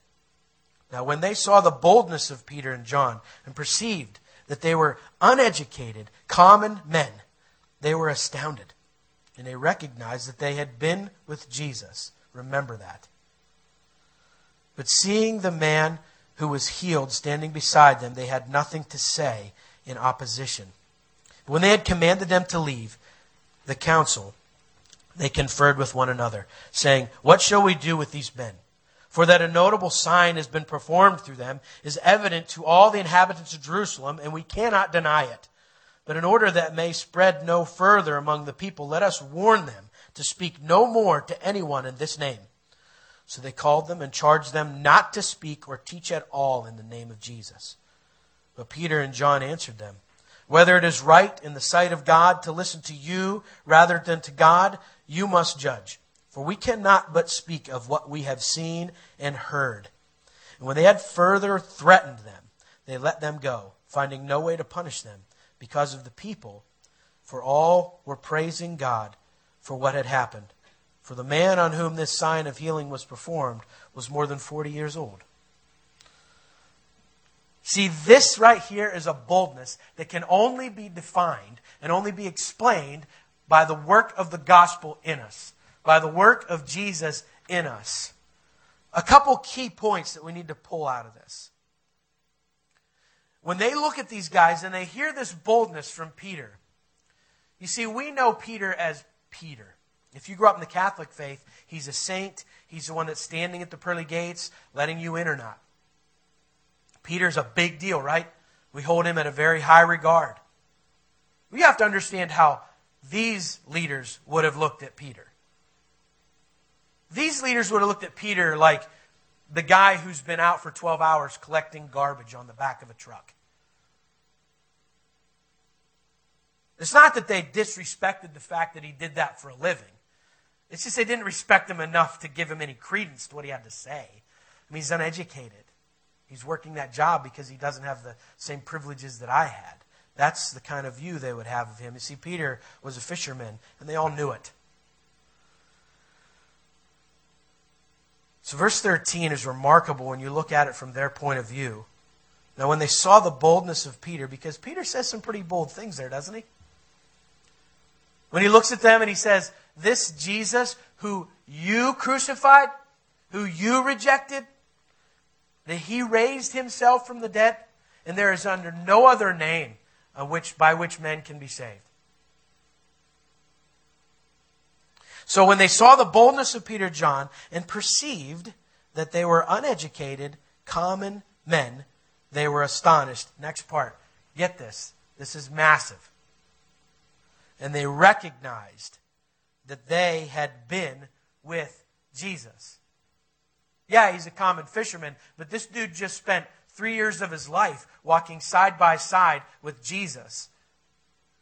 Now, 0.91 1.03
when 1.03 1.21
they 1.21 1.33
saw 1.33 1.61
the 1.61 1.71
boldness 1.71 2.29
of 2.31 2.45
Peter 2.45 2.73
and 2.73 2.85
John 2.85 3.21
and 3.45 3.55
perceived 3.55 4.19
that 4.47 4.61
they 4.61 4.75
were 4.75 4.97
uneducated, 5.21 6.09
common 6.27 6.81
men, 6.85 7.11
they 7.79 7.95
were 7.95 8.09
astounded. 8.09 8.73
And 9.37 9.47
they 9.47 9.55
recognized 9.55 10.27
that 10.27 10.39
they 10.39 10.55
had 10.55 10.77
been 10.77 11.09
with 11.25 11.49
Jesus. 11.49 12.11
Remember 12.33 12.75
that. 12.77 13.07
But 14.75 14.89
seeing 14.89 15.39
the 15.39 15.51
man 15.51 15.99
who 16.35 16.47
was 16.47 16.79
healed 16.79 17.11
standing 17.11 17.51
beside 17.51 17.99
them, 17.99 18.13
they 18.13 18.25
had 18.25 18.49
nothing 18.49 18.83
to 18.85 18.97
say 18.97 19.53
in 19.85 19.97
opposition. 19.97 20.67
But 21.45 21.53
When 21.53 21.61
they 21.61 21.69
had 21.69 21.85
commanded 21.85 22.29
them 22.29 22.45
to 22.45 22.59
leave 22.59 22.97
the 23.65 23.75
council, 23.75 24.33
they 25.15 25.29
conferred 25.29 25.77
with 25.77 25.95
one 25.95 26.09
another, 26.09 26.47
saying, 26.71 27.09
What 27.21 27.41
shall 27.41 27.63
we 27.63 27.75
do 27.75 27.95
with 27.95 28.11
these 28.11 28.35
men? 28.35 28.55
For 29.11 29.25
that 29.25 29.41
a 29.41 29.47
notable 29.49 29.89
sign 29.89 30.37
has 30.37 30.47
been 30.47 30.63
performed 30.63 31.19
through 31.19 31.35
them 31.35 31.59
is 31.83 31.99
evident 32.01 32.47
to 32.49 32.63
all 32.63 32.89
the 32.89 33.01
inhabitants 33.01 33.53
of 33.53 33.61
Jerusalem, 33.61 34.21
and 34.23 34.31
we 34.31 34.41
cannot 34.41 34.93
deny 34.93 35.23
it. 35.23 35.49
But 36.05 36.15
in 36.15 36.23
order 36.23 36.49
that 36.49 36.73
may 36.73 36.93
spread 36.93 37.45
no 37.45 37.65
further 37.65 38.15
among 38.15 38.45
the 38.45 38.53
people, 38.53 38.87
let 38.87 39.03
us 39.03 39.21
warn 39.21 39.65
them 39.65 39.89
to 40.13 40.23
speak 40.23 40.61
no 40.63 40.87
more 40.87 41.19
to 41.19 41.45
anyone 41.45 41.85
in 41.85 41.97
this 41.97 42.17
name. 42.17 42.39
So 43.25 43.41
they 43.41 43.51
called 43.51 43.89
them 43.89 44.01
and 44.01 44.13
charged 44.13 44.53
them 44.53 44.81
not 44.81 45.11
to 45.11 45.21
speak 45.21 45.67
or 45.67 45.75
teach 45.75 46.09
at 46.09 46.25
all 46.31 46.65
in 46.65 46.77
the 46.77 46.83
name 46.83 47.11
of 47.11 47.19
Jesus. 47.19 47.75
But 48.55 48.69
Peter 48.69 49.01
and 49.01 49.13
John 49.13 49.43
answered 49.43 49.77
them, 49.77 49.97
Whether 50.47 50.77
it 50.77 50.85
is 50.85 51.01
right 51.01 51.37
in 51.43 51.53
the 51.53 51.59
sight 51.59 51.91
of 51.91 52.05
God 52.05 52.43
to 52.43 52.53
listen 52.53 52.81
to 52.83 52.93
you 52.93 53.43
rather 53.65 54.01
than 54.03 54.21
to 54.21 54.31
God, 54.31 54.79
you 55.05 55.27
must 55.27 55.59
judge. 55.59 55.99
For 56.31 56.43
we 56.43 56.55
cannot 56.55 57.13
but 57.13 57.29
speak 57.29 57.67
of 57.67 57.89
what 57.89 58.09
we 58.09 58.23
have 58.23 58.41
seen 58.41 58.91
and 59.19 59.35
heard. 59.35 59.89
And 60.57 60.65
when 60.65 60.75
they 60.75 60.83
had 60.83 61.01
further 61.01 61.59
threatened 61.59 62.19
them, 62.19 62.45
they 62.85 62.97
let 62.97 63.21
them 63.21 63.37
go, 63.39 63.73
finding 63.85 64.25
no 64.25 64.39
way 64.39 64.55
to 64.55 64.63
punish 64.63 65.01
them 65.01 65.21
because 65.59 65.93
of 65.93 66.05
the 66.05 66.11
people, 66.11 66.63
for 67.21 67.43
all 67.43 68.01
were 68.05 68.15
praising 68.15 68.77
God 68.77 69.15
for 69.59 69.75
what 69.75 69.93
had 69.93 70.05
happened. 70.05 70.47
For 71.03 71.15
the 71.15 71.23
man 71.23 71.59
on 71.59 71.73
whom 71.73 71.95
this 71.95 72.17
sign 72.17 72.47
of 72.47 72.57
healing 72.57 72.89
was 72.89 73.05
performed 73.05 73.61
was 73.93 74.09
more 74.09 74.25
than 74.25 74.39
40 74.39 74.71
years 74.71 74.95
old. 74.95 75.23
See, 77.63 77.89
this 77.89 78.39
right 78.39 78.61
here 78.61 78.89
is 78.89 79.05
a 79.05 79.13
boldness 79.13 79.77
that 79.97 80.09
can 80.09 80.23
only 80.29 80.69
be 80.69 80.89
defined 80.89 81.59
and 81.81 81.91
only 81.91 82.11
be 82.11 82.25
explained 82.25 83.05
by 83.47 83.65
the 83.65 83.75
work 83.75 84.13
of 84.17 84.31
the 84.31 84.37
gospel 84.37 84.97
in 85.03 85.19
us, 85.19 85.53
by 85.83 85.99
the 85.99 86.07
work 86.07 86.45
of 86.49 86.65
Jesus 86.65 87.23
in 87.47 87.65
us. 87.65 88.13
A 88.93 89.01
couple 89.01 89.37
key 89.37 89.69
points 89.69 90.13
that 90.13 90.23
we 90.23 90.31
need 90.31 90.47
to 90.47 90.55
pull 90.55 90.87
out 90.87 91.05
of 91.05 91.13
this 91.13 91.51
when 93.41 93.57
they 93.57 93.73
look 93.73 93.97
at 93.97 94.09
these 94.09 94.29
guys 94.29 94.63
and 94.63 94.73
they 94.73 94.85
hear 94.85 95.11
this 95.13 95.33
boldness 95.33 95.89
from 95.89 96.09
Peter, 96.09 96.57
you 97.59 97.67
see, 97.67 97.85
we 97.85 98.11
know 98.11 98.33
Peter 98.33 98.73
as 98.73 99.03
Peter. 99.29 99.75
If 100.13 100.29
you 100.29 100.35
grew 100.35 100.47
up 100.47 100.55
in 100.55 100.61
the 100.61 100.67
Catholic 100.67 101.11
faith, 101.11 101.43
he's 101.65 101.87
a 101.87 101.93
saint. 101.93 102.43
He's 102.67 102.87
the 102.87 102.93
one 102.93 103.07
that's 103.07 103.21
standing 103.21 103.61
at 103.61 103.71
the 103.71 103.77
pearly 103.77 104.03
gates, 104.03 104.51
letting 104.73 104.99
you 104.99 105.15
in 105.15 105.27
or 105.27 105.37
not. 105.37 105.59
Peter's 107.03 107.37
a 107.37 107.43
big 107.55 107.79
deal, 107.79 108.01
right? 108.01 108.27
We 108.73 108.81
hold 108.81 109.05
him 109.05 109.17
at 109.17 109.27
a 109.27 109.31
very 109.31 109.61
high 109.61 109.81
regard. 109.81 110.35
We 111.49 111.61
have 111.61 111.77
to 111.77 111.83
understand 111.83 112.31
how 112.31 112.61
these 113.09 113.59
leaders 113.67 114.19
would 114.25 114.43
have 114.43 114.57
looked 114.57 114.83
at 114.83 114.95
Peter. 114.95 115.30
These 117.13 117.43
leaders 117.43 117.71
would 117.71 117.79
have 117.79 117.89
looked 117.89 118.03
at 118.03 118.15
Peter 118.15 118.57
like, 118.57 118.83
the 119.53 119.61
guy 119.61 119.97
who's 119.97 120.21
been 120.21 120.39
out 120.39 120.63
for 120.63 120.71
12 120.71 121.01
hours 121.01 121.37
collecting 121.41 121.89
garbage 121.91 122.33
on 122.33 122.47
the 122.47 122.53
back 122.53 122.81
of 122.81 122.89
a 122.89 122.93
truck. 122.93 123.33
It's 126.79 126.93
not 126.93 127.13
that 127.15 127.27
they 127.27 127.41
disrespected 127.41 128.33
the 128.33 128.39
fact 128.39 128.73
that 128.73 128.83
he 128.83 128.91
did 128.91 129.15
that 129.15 129.39
for 129.39 129.49
a 129.49 129.55
living. 129.55 129.83
It's 130.71 130.83
just 130.83 130.95
they 130.95 131.03
didn't 131.03 131.25
respect 131.25 131.69
him 131.69 131.81
enough 131.81 132.19
to 132.19 132.27
give 132.27 132.49
him 132.49 132.61
any 132.61 132.73
credence 132.73 133.27
to 133.27 133.35
what 133.35 133.45
he 133.45 133.51
had 133.51 133.65
to 133.65 133.69
say. 133.69 134.07
I 134.07 134.73
mean, 134.73 134.81
he's 134.81 134.89
uneducated. 134.89 135.65
He's 136.25 136.45
working 136.45 136.75
that 136.75 136.93
job 136.93 137.23
because 137.23 137.49
he 137.49 137.57
doesn't 137.57 137.83
have 137.83 138.03
the 138.03 138.15
same 138.37 138.61
privileges 138.61 139.19
that 139.19 139.29
I 139.29 139.47
had. 139.47 139.75
That's 140.15 140.53
the 140.53 140.61
kind 140.61 140.87
of 140.87 140.95
view 140.95 141.19
they 141.19 141.33
would 141.33 141.45
have 141.45 141.69
of 141.69 141.79
him. 141.79 141.93
You 141.93 141.99
see, 141.99 142.15
Peter 142.15 142.61
was 142.81 142.95
a 142.95 143.01
fisherman, 143.01 143.59
and 143.79 143.87
they 143.87 143.95
all 143.95 144.09
knew 144.09 144.31
it. 144.31 144.51
So, 148.43 148.57
verse 148.57 148.81
13 148.81 149.31
is 149.31 149.45
remarkable 149.45 150.07
when 150.07 150.19
you 150.19 150.31
look 150.31 150.51
at 150.51 150.67
it 150.67 150.75
from 150.75 150.93
their 150.93 151.09
point 151.09 151.39
of 151.39 151.47
view. 151.47 151.85
Now, 152.57 152.69
when 152.69 152.79
they 152.79 152.87
saw 152.87 153.19
the 153.19 153.29
boldness 153.29 153.85
of 153.85 154.01
Peter, 154.01 154.27
because 154.27 154.57
Peter 154.57 154.83
says 154.83 155.07
some 155.07 155.21
pretty 155.21 155.41
bold 155.41 155.71
things 155.71 155.97
there, 155.97 156.09
doesn't 156.09 156.35
he? 156.35 156.43
When 158.31 158.43
he 158.43 158.49
looks 158.49 158.71
at 158.71 158.81
them 158.81 159.01
and 159.01 159.09
he 159.09 159.15
says, 159.15 159.51
This 159.77 160.11
Jesus 160.11 160.75
who 160.97 161.27
you 161.47 161.93
crucified, 161.93 162.69
who 163.31 163.45
you 163.45 163.83
rejected, 163.83 164.45
that 165.67 165.75
he 165.75 166.01
raised 166.01 166.53
himself 166.53 167.05
from 167.05 167.21
the 167.21 167.29
dead, 167.29 167.57
and 168.05 168.17
there 168.17 168.33
is 168.33 168.45
under 168.45 168.71
no 168.71 169.07
other 169.07 169.33
name 169.33 169.73
uh, 170.15 170.25
which, 170.25 170.57
by 170.57 170.73
which 170.73 170.99
men 170.99 171.21
can 171.21 171.39
be 171.39 171.47
saved. 171.47 171.81
So 175.31 175.45
when 175.45 175.59
they 175.59 175.69
saw 175.69 175.95
the 175.95 176.03
boldness 176.03 176.55
of 176.55 176.65
Peter 176.65 176.87
and 176.87 176.93
John 176.93 177.29
and 177.53 177.65
perceived 177.65 178.51
that 178.95 179.13
they 179.13 179.23
were 179.23 179.45
uneducated, 179.47 180.35
common 180.65 181.23
men, 181.45 181.85
they 182.33 182.49
were 182.49 182.63
astonished. 182.63 183.29
Next 183.39 183.69
part. 183.69 183.97
Get 184.35 184.57
this. 184.57 184.93
This 185.17 185.33
is 185.33 185.49
massive. 185.49 186.11
And 187.61 187.73
they 187.73 187.85
recognized 187.85 188.97
that 189.67 189.87
they 189.87 190.25
had 190.29 190.67
been 190.67 191.07
with 191.43 191.85
Jesus. 192.13 192.79
Yeah, 193.87 194.11
he's 194.11 194.27
a 194.27 194.31
common 194.31 194.65
fisherman, 194.65 195.15
but 195.37 195.49
this 195.49 195.65
dude 195.65 195.93
just 195.93 196.17
spent 196.17 196.45
three 196.67 196.95
years 196.95 197.21
of 197.21 197.31
his 197.31 197.47
life 197.47 197.87
walking 198.03 198.41
side 198.41 198.77
by 198.77 198.97
side 198.97 199.43
with 199.61 199.81
Jesus. 199.81 200.49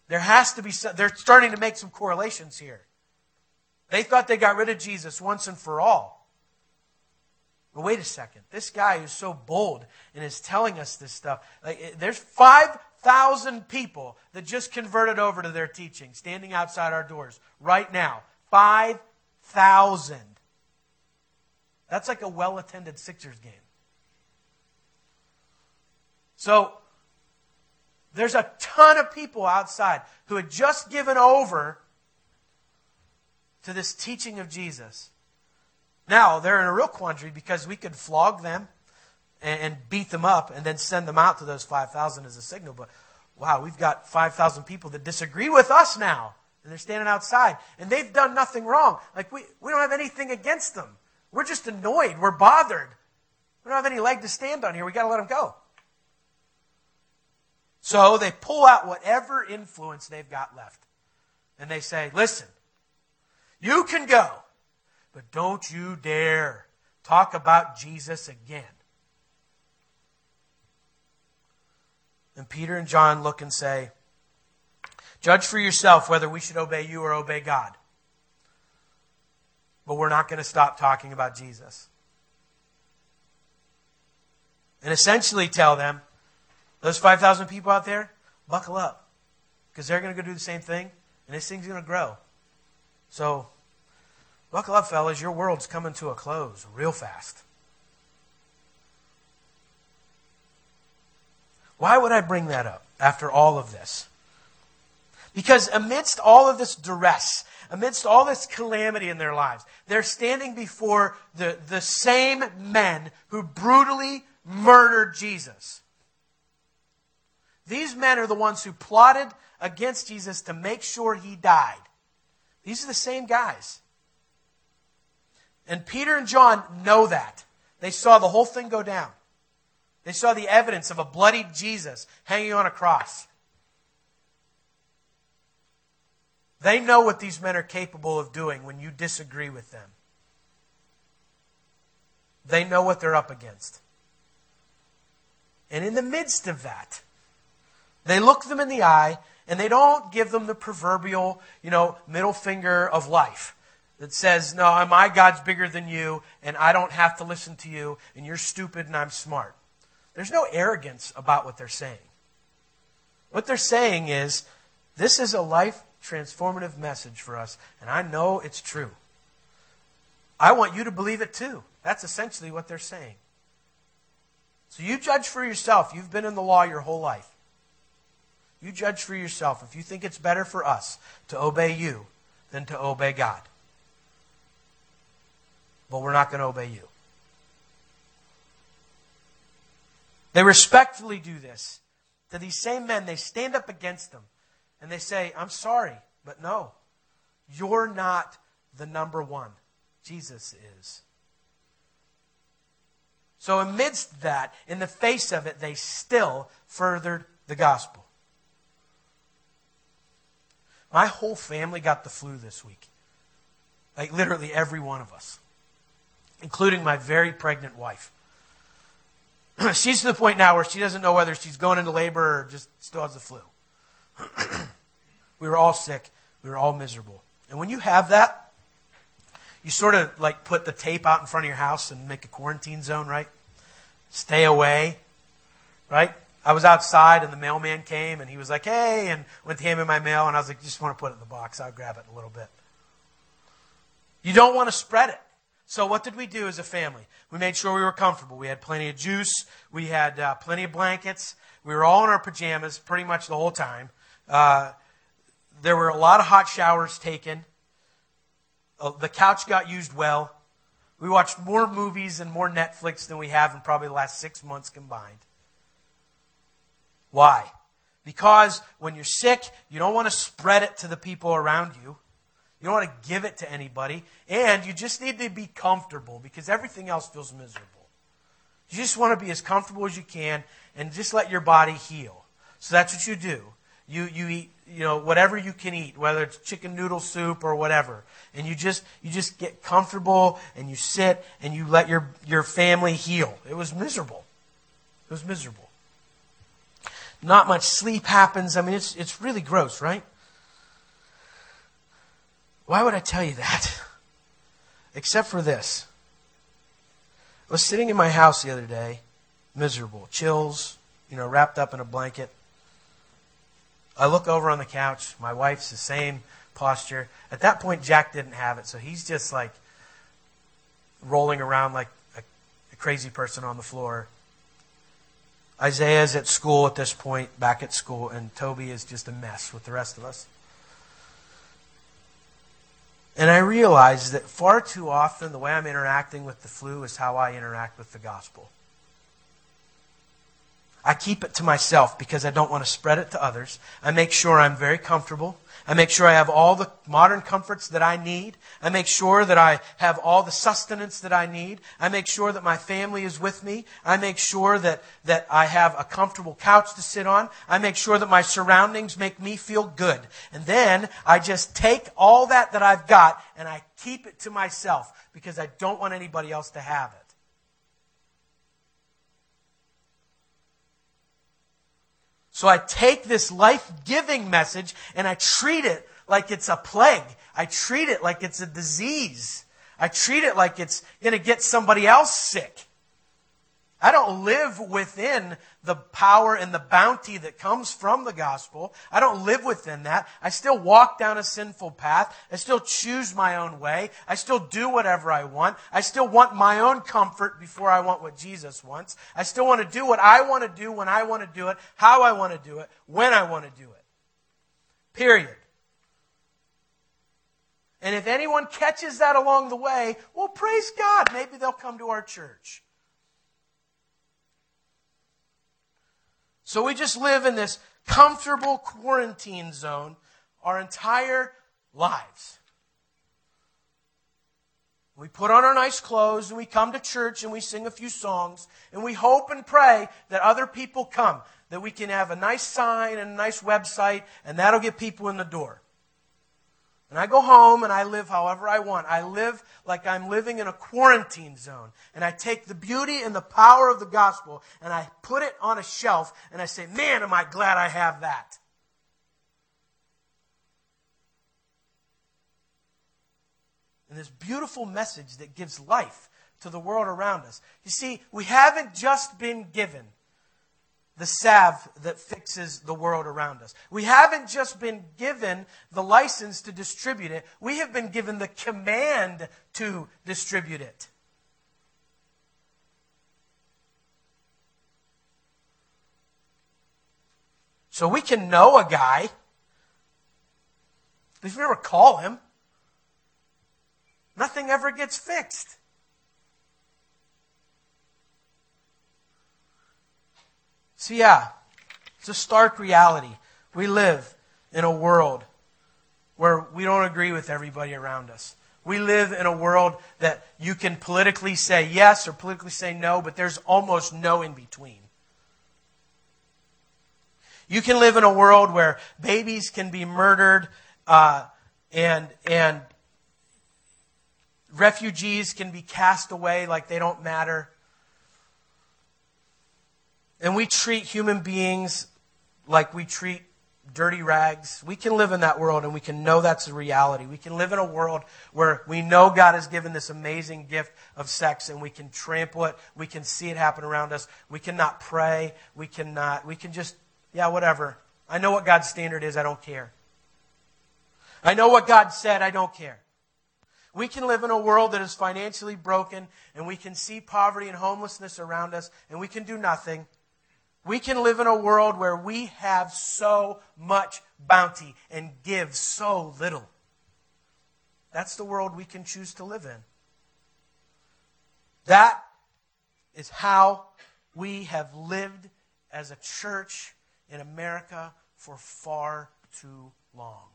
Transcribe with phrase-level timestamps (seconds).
[0.10, 2.82] There has to be, some, they're starting to make some correlations here.
[3.89, 6.19] They thought they got rid of Jesus once and for all.
[7.73, 8.41] But wait a second.
[8.52, 11.47] This guy is so bold and is telling us this stuff.
[11.63, 17.04] Like, eh, there's 5,000 people that just converted over to their teaching standing outside our
[17.04, 18.23] doors right now.
[18.52, 20.19] 5,000.
[21.89, 23.54] That's like a well attended Sixers game.
[26.36, 26.73] So,
[28.13, 31.80] there's a ton of people outside who had just given over
[33.63, 35.10] to this teaching of Jesus.
[36.08, 38.67] Now, they're in a real quandary because we could flog them
[39.41, 42.74] and, beat them up and then send them out to those 5,000 as a signal.
[42.74, 42.89] But
[43.38, 46.36] wow, we've got 5,000 people that disagree with us now.
[46.63, 47.58] And they're standing outside.
[47.78, 48.98] And they've done nothing wrong.
[49.15, 50.98] Like, we, we don't have anything against them.
[51.32, 52.19] We're just annoyed.
[52.19, 52.89] We're bothered.
[53.63, 54.84] We don't have any leg to stand on here.
[54.84, 55.56] We've got to let them go.
[57.82, 60.82] So they pull out whatever influence they've got left.
[61.58, 62.48] And they say, listen,
[63.62, 64.30] you can go,
[65.13, 66.67] but don't you dare
[67.04, 68.63] talk about Jesus again.
[72.36, 73.91] And Peter and John look and say,
[75.22, 77.74] Judge for yourself whether we should obey you or obey God.
[79.86, 81.89] But we're not going to stop talking about Jesus.
[84.82, 86.02] And essentially tell them,
[86.82, 88.13] those 5,000 people out there,
[88.48, 89.10] buckle up.
[89.72, 90.89] Because they're going to go do the same thing,
[91.28, 92.15] and this thing's going to grow.
[93.10, 93.48] So,
[94.52, 95.22] buckle up, fellas.
[95.22, 97.43] Your world's coming to a close real fast.
[101.78, 104.08] Why would I bring that up after all of this?
[105.34, 110.56] Because amidst all of this duress, amidst all this calamity in their lives, they're standing
[110.56, 115.82] before the, the same men who brutally murdered Jesus.
[117.67, 119.30] These men are the ones who plotted
[119.62, 121.78] against Jesus to make sure he died.
[122.69, 123.79] These are the same guys.
[125.67, 127.43] And Peter and John know that.
[127.79, 129.10] They saw the whole thing go down.
[130.03, 133.25] They saw the evidence of a bloodied Jesus hanging on a cross.
[136.62, 139.89] They know what these men are capable of doing when you disagree with them.
[142.45, 143.79] They know what they're up against.
[145.71, 147.01] And in the midst of that,
[148.05, 149.17] they look them in the eye
[149.49, 153.55] and they don't give them the proverbial, you know, middle finger of life
[153.97, 157.69] that says, no, my God's bigger than you and I don't have to listen to
[157.69, 159.55] you and you're stupid and I'm smart.
[160.13, 161.97] There's no arrogance about what they're saying.
[163.31, 164.45] What they're saying is,
[164.97, 168.91] this is a life transformative message for us, and I know it's true.
[170.39, 171.63] I want you to believe it too.
[171.83, 173.15] That's essentially what they're saying.
[174.69, 175.91] So you judge for yourself.
[175.95, 177.29] You've been in the law your whole life.
[178.62, 180.98] You judge for yourself if you think it's better for us
[181.30, 182.08] to obey you
[182.52, 183.41] than to obey God.
[185.89, 186.88] But we're not going to obey you.
[190.34, 191.80] They respectfully do this
[192.32, 193.06] to these same men.
[193.06, 194.22] They stand up against them
[194.82, 196.72] and they say, I'm sorry, but no,
[197.52, 198.38] you're not
[198.78, 199.52] the number one.
[200.04, 201.02] Jesus is.
[203.39, 207.98] So, amidst that, in the face of it, they still furthered the gospel.
[210.93, 212.88] My whole family got the flu this week.
[213.97, 215.39] Like literally every one of us,
[216.41, 218.12] including my very pregnant wife.
[219.73, 222.47] she's to the point now where she doesn't know whether she's going into labor or
[222.49, 223.39] just still has the flu.
[225.39, 226.10] we were all sick.
[226.43, 227.23] We were all miserable.
[227.49, 228.52] And when you have that,
[229.63, 232.23] you sort of like put the tape out in front of your house and make
[232.23, 233.28] a quarantine zone, right?
[234.10, 234.97] Stay away,
[235.89, 236.13] right?
[236.49, 239.65] I was outside and the mailman came and he was like, hey, and went to
[239.65, 240.27] hand me my mail.
[240.27, 241.62] And I was like, just want to put it in the box.
[241.62, 242.47] I'll grab it in a little bit.
[244.23, 245.19] You don't want to spread it.
[245.67, 247.03] So what did we do as a family?
[247.29, 248.35] We made sure we were comfortable.
[248.35, 249.45] We had plenty of juice.
[249.71, 251.35] We had uh, plenty of blankets.
[251.63, 253.91] We were all in our pajamas pretty much the whole time.
[254.27, 254.71] Uh,
[255.62, 257.45] there were a lot of hot showers taken.
[258.79, 260.35] Uh, the couch got used well.
[260.99, 264.43] We watched more movies and more Netflix than we have in probably the last six
[264.43, 265.19] months combined.
[267.12, 267.50] Why?
[268.06, 271.98] Because when you're sick, you don't want to spread it to the people around you.
[272.60, 274.04] You don't want to give it to anybody.
[274.28, 277.67] And you just need to be comfortable because everything else feels miserable.
[278.69, 280.43] You just want to be as comfortable as you can
[280.76, 282.26] and just let your body heal.
[282.60, 283.43] So that's what you do.
[283.88, 287.56] You, you eat, you know, whatever you can eat, whether it's chicken noodle soup or
[287.56, 288.04] whatever.
[288.36, 292.43] And you just, you just get comfortable and you sit and you let your, your
[292.43, 293.36] family heal.
[293.50, 294.26] It was miserable.
[295.08, 295.68] It was miserable.
[297.21, 298.55] Not much sleep happens.
[298.55, 300.03] I mean, it's, it's really gross, right?
[302.65, 303.82] Why would I tell you that?
[304.95, 305.88] Except for this.
[307.49, 308.99] I was sitting in my house the other day,
[309.55, 310.77] miserable, chills,
[311.10, 312.29] you know, wrapped up in a blanket.
[313.97, 315.15] I look over on the couch.
[315.19, 316.21] My wife's the same
[316.53, 317.10] posture.
[317.32, 319.51] At that point, Jack didn't have it, so he's just like
[321.01, 322.21] rolling around like a,
[322.71, 324.08] a crazy person on the floor.
[325.62, 329.54] Isaiah's at school at this point, back at school, and Toby is just a mess
[329.54, 330.26] with the rest of us.
[333.17, 336.95] And I realize that far too often the way I'm interacting with the flu is
[336.95, 338.50] how I interact with the gospel.
[340.84, 343.60] I keep it to myself because I don't want to spread it to others.
[343.84, 345.38] I make sure I'm very comfortable.
[345.68, 348.38] I make sure I have all the modern comforts that I need.
[348.60, 351.62] I make sure that I have all the sustenance that I need.
[351.80, 353.65] I make sure that my family is with me.
[353.86, 357.30] I make sure that, that I have a comfortable couch to sit on.
[357.48, 360.00] I make sure that my surroundings make me feel good.
[360.34, 364.32] And then I just take all that that I've got and I keep it to
[364.32, 366.98] myself because I don't want anybody else to have it.
[372.39, 377.04] So I take this life giving message and I treat it like it's a plague.
[377.36, 379.43] I treat it like it's a disease.
[379.78, 382.68] I treat it like it's going to get somebody else sick.
[383.82, 388.74] I don't live within the power and the bounty that comes from the gospel.
[388.92, 390.10] I don't live within that.
[390.22, 392.13] I still walk down a sinful path.
[392.30, 393.92] I still choose my own way.
[394.06, 395.56] I still do whatever I want.
[395.72, 398.98] I still want my own comfort before I want what Jesus wants.
[399.15, 401.48] I still want to do what I want to do when I want to do
[401.48, 403.84] it, how I want to do it, when I want to do it.
[404.92, 405.36] Period.
[407.82, 411.13] And if anyone catches that along the way, well, praise God.
[411.13, 412.62] Maybe they'll come to our church.
[416.49, 419.97] So we just live in this comfortable quarantine zone
[420.41, 421.31] our entire
[421.75, 422.39] lives.
[424.95, 427.69] We put on our nice clothes and we come to church and we sing a
[427.69, 432.09] few songs and we hope and pray that other people come, that we can have
[432.09, 435.62] a nice sign and a nice website and that'll get people in the door.
[436.89, 438.88] And I go home and I live however I want.
[438.88, 441.69] I live like I'm living in a quarantine zone.
[441.93, 445.36] And I take the beauty and the power of the gospel and I put it
[445.39, 448.39] on a shelf and I say, man, am I glad I have that.
[453.89, 456.10] And this beautiful message that gives life
[456.41, 457.41] to the world around us.
[457.63, 459.86] You see, we haven't just been given
[460.99, 463.55] the salve that fixes the world around us.
[463.71, 468.27] We haven't just been given the license to distribute it, we have been given the
[468.27, 470.89] command to distribute it.
[477.71, 479.07] So we can know a guy.
[481.23, 482.19] If we ever call him,
[484.17, 485.55] nothing ever gets fixed.
[490.80, 491.28] So, yeah,
[492.00, 493.18] it's a stark reality.
[493.54, 494.15] We live
[494.54, 495.26] in a world
[496.15, 498.38] where we don't agree with everybody around us.
[498.63, 503.02] We live in a world that you can politically say yes or politically say no,
[503.02, 504.80] but there's almost no in between.
[507.50, 510.48] You can live in a world where babies can be murdered
[510.88, 511.26] uh,
[511.74, 512.62] and, and
[514.54, 517.50] refugees can be cast away like they don't matter.
[520.21, 521.88] And we treat human beings
[522.47, 523.23] like we treat
[523.73, 524.63] dirty rags.
[524.65, 527.05] We can live in that world and we can know that's a reality.
[527.05, 528.03] We can live in a world
[528.34, 532.45] where we know God has given this amazing gift of sex and we can trample
[532.45, 532.55] it.
[532.75, 534.08] We can see it happen around us.
[534.29, 535.34] We cannot pray.
[535.55, 536.75] We cannot, we can just,
[537.13, 537.77] yeah, whatever.
[538.10, 539.17] I know what God's standard is.
[539.17, 539.71] I don't care.
[541.23, 542.21] I know what God said.
[542.21, 542.79] I don't care.
[543.73, 547.47] We can live in a world that is financially broken and we can see poverty
[547.47, 549.86] and homelessness around us and we can do nothing.
[550.69, 556.13] We can live in a world where we have so much bounty and give so
[556.19, 556.47] little.
[557.91, 559.63] That's the world we can choose to live in.
[561.65, 562.03] That
[562.93, 563.69] is how
[564.13, 565.29] we have lived
[565.71, 566.75] as a church
[567.10, 569.10] in America for far
[569.41, 570.27] too long.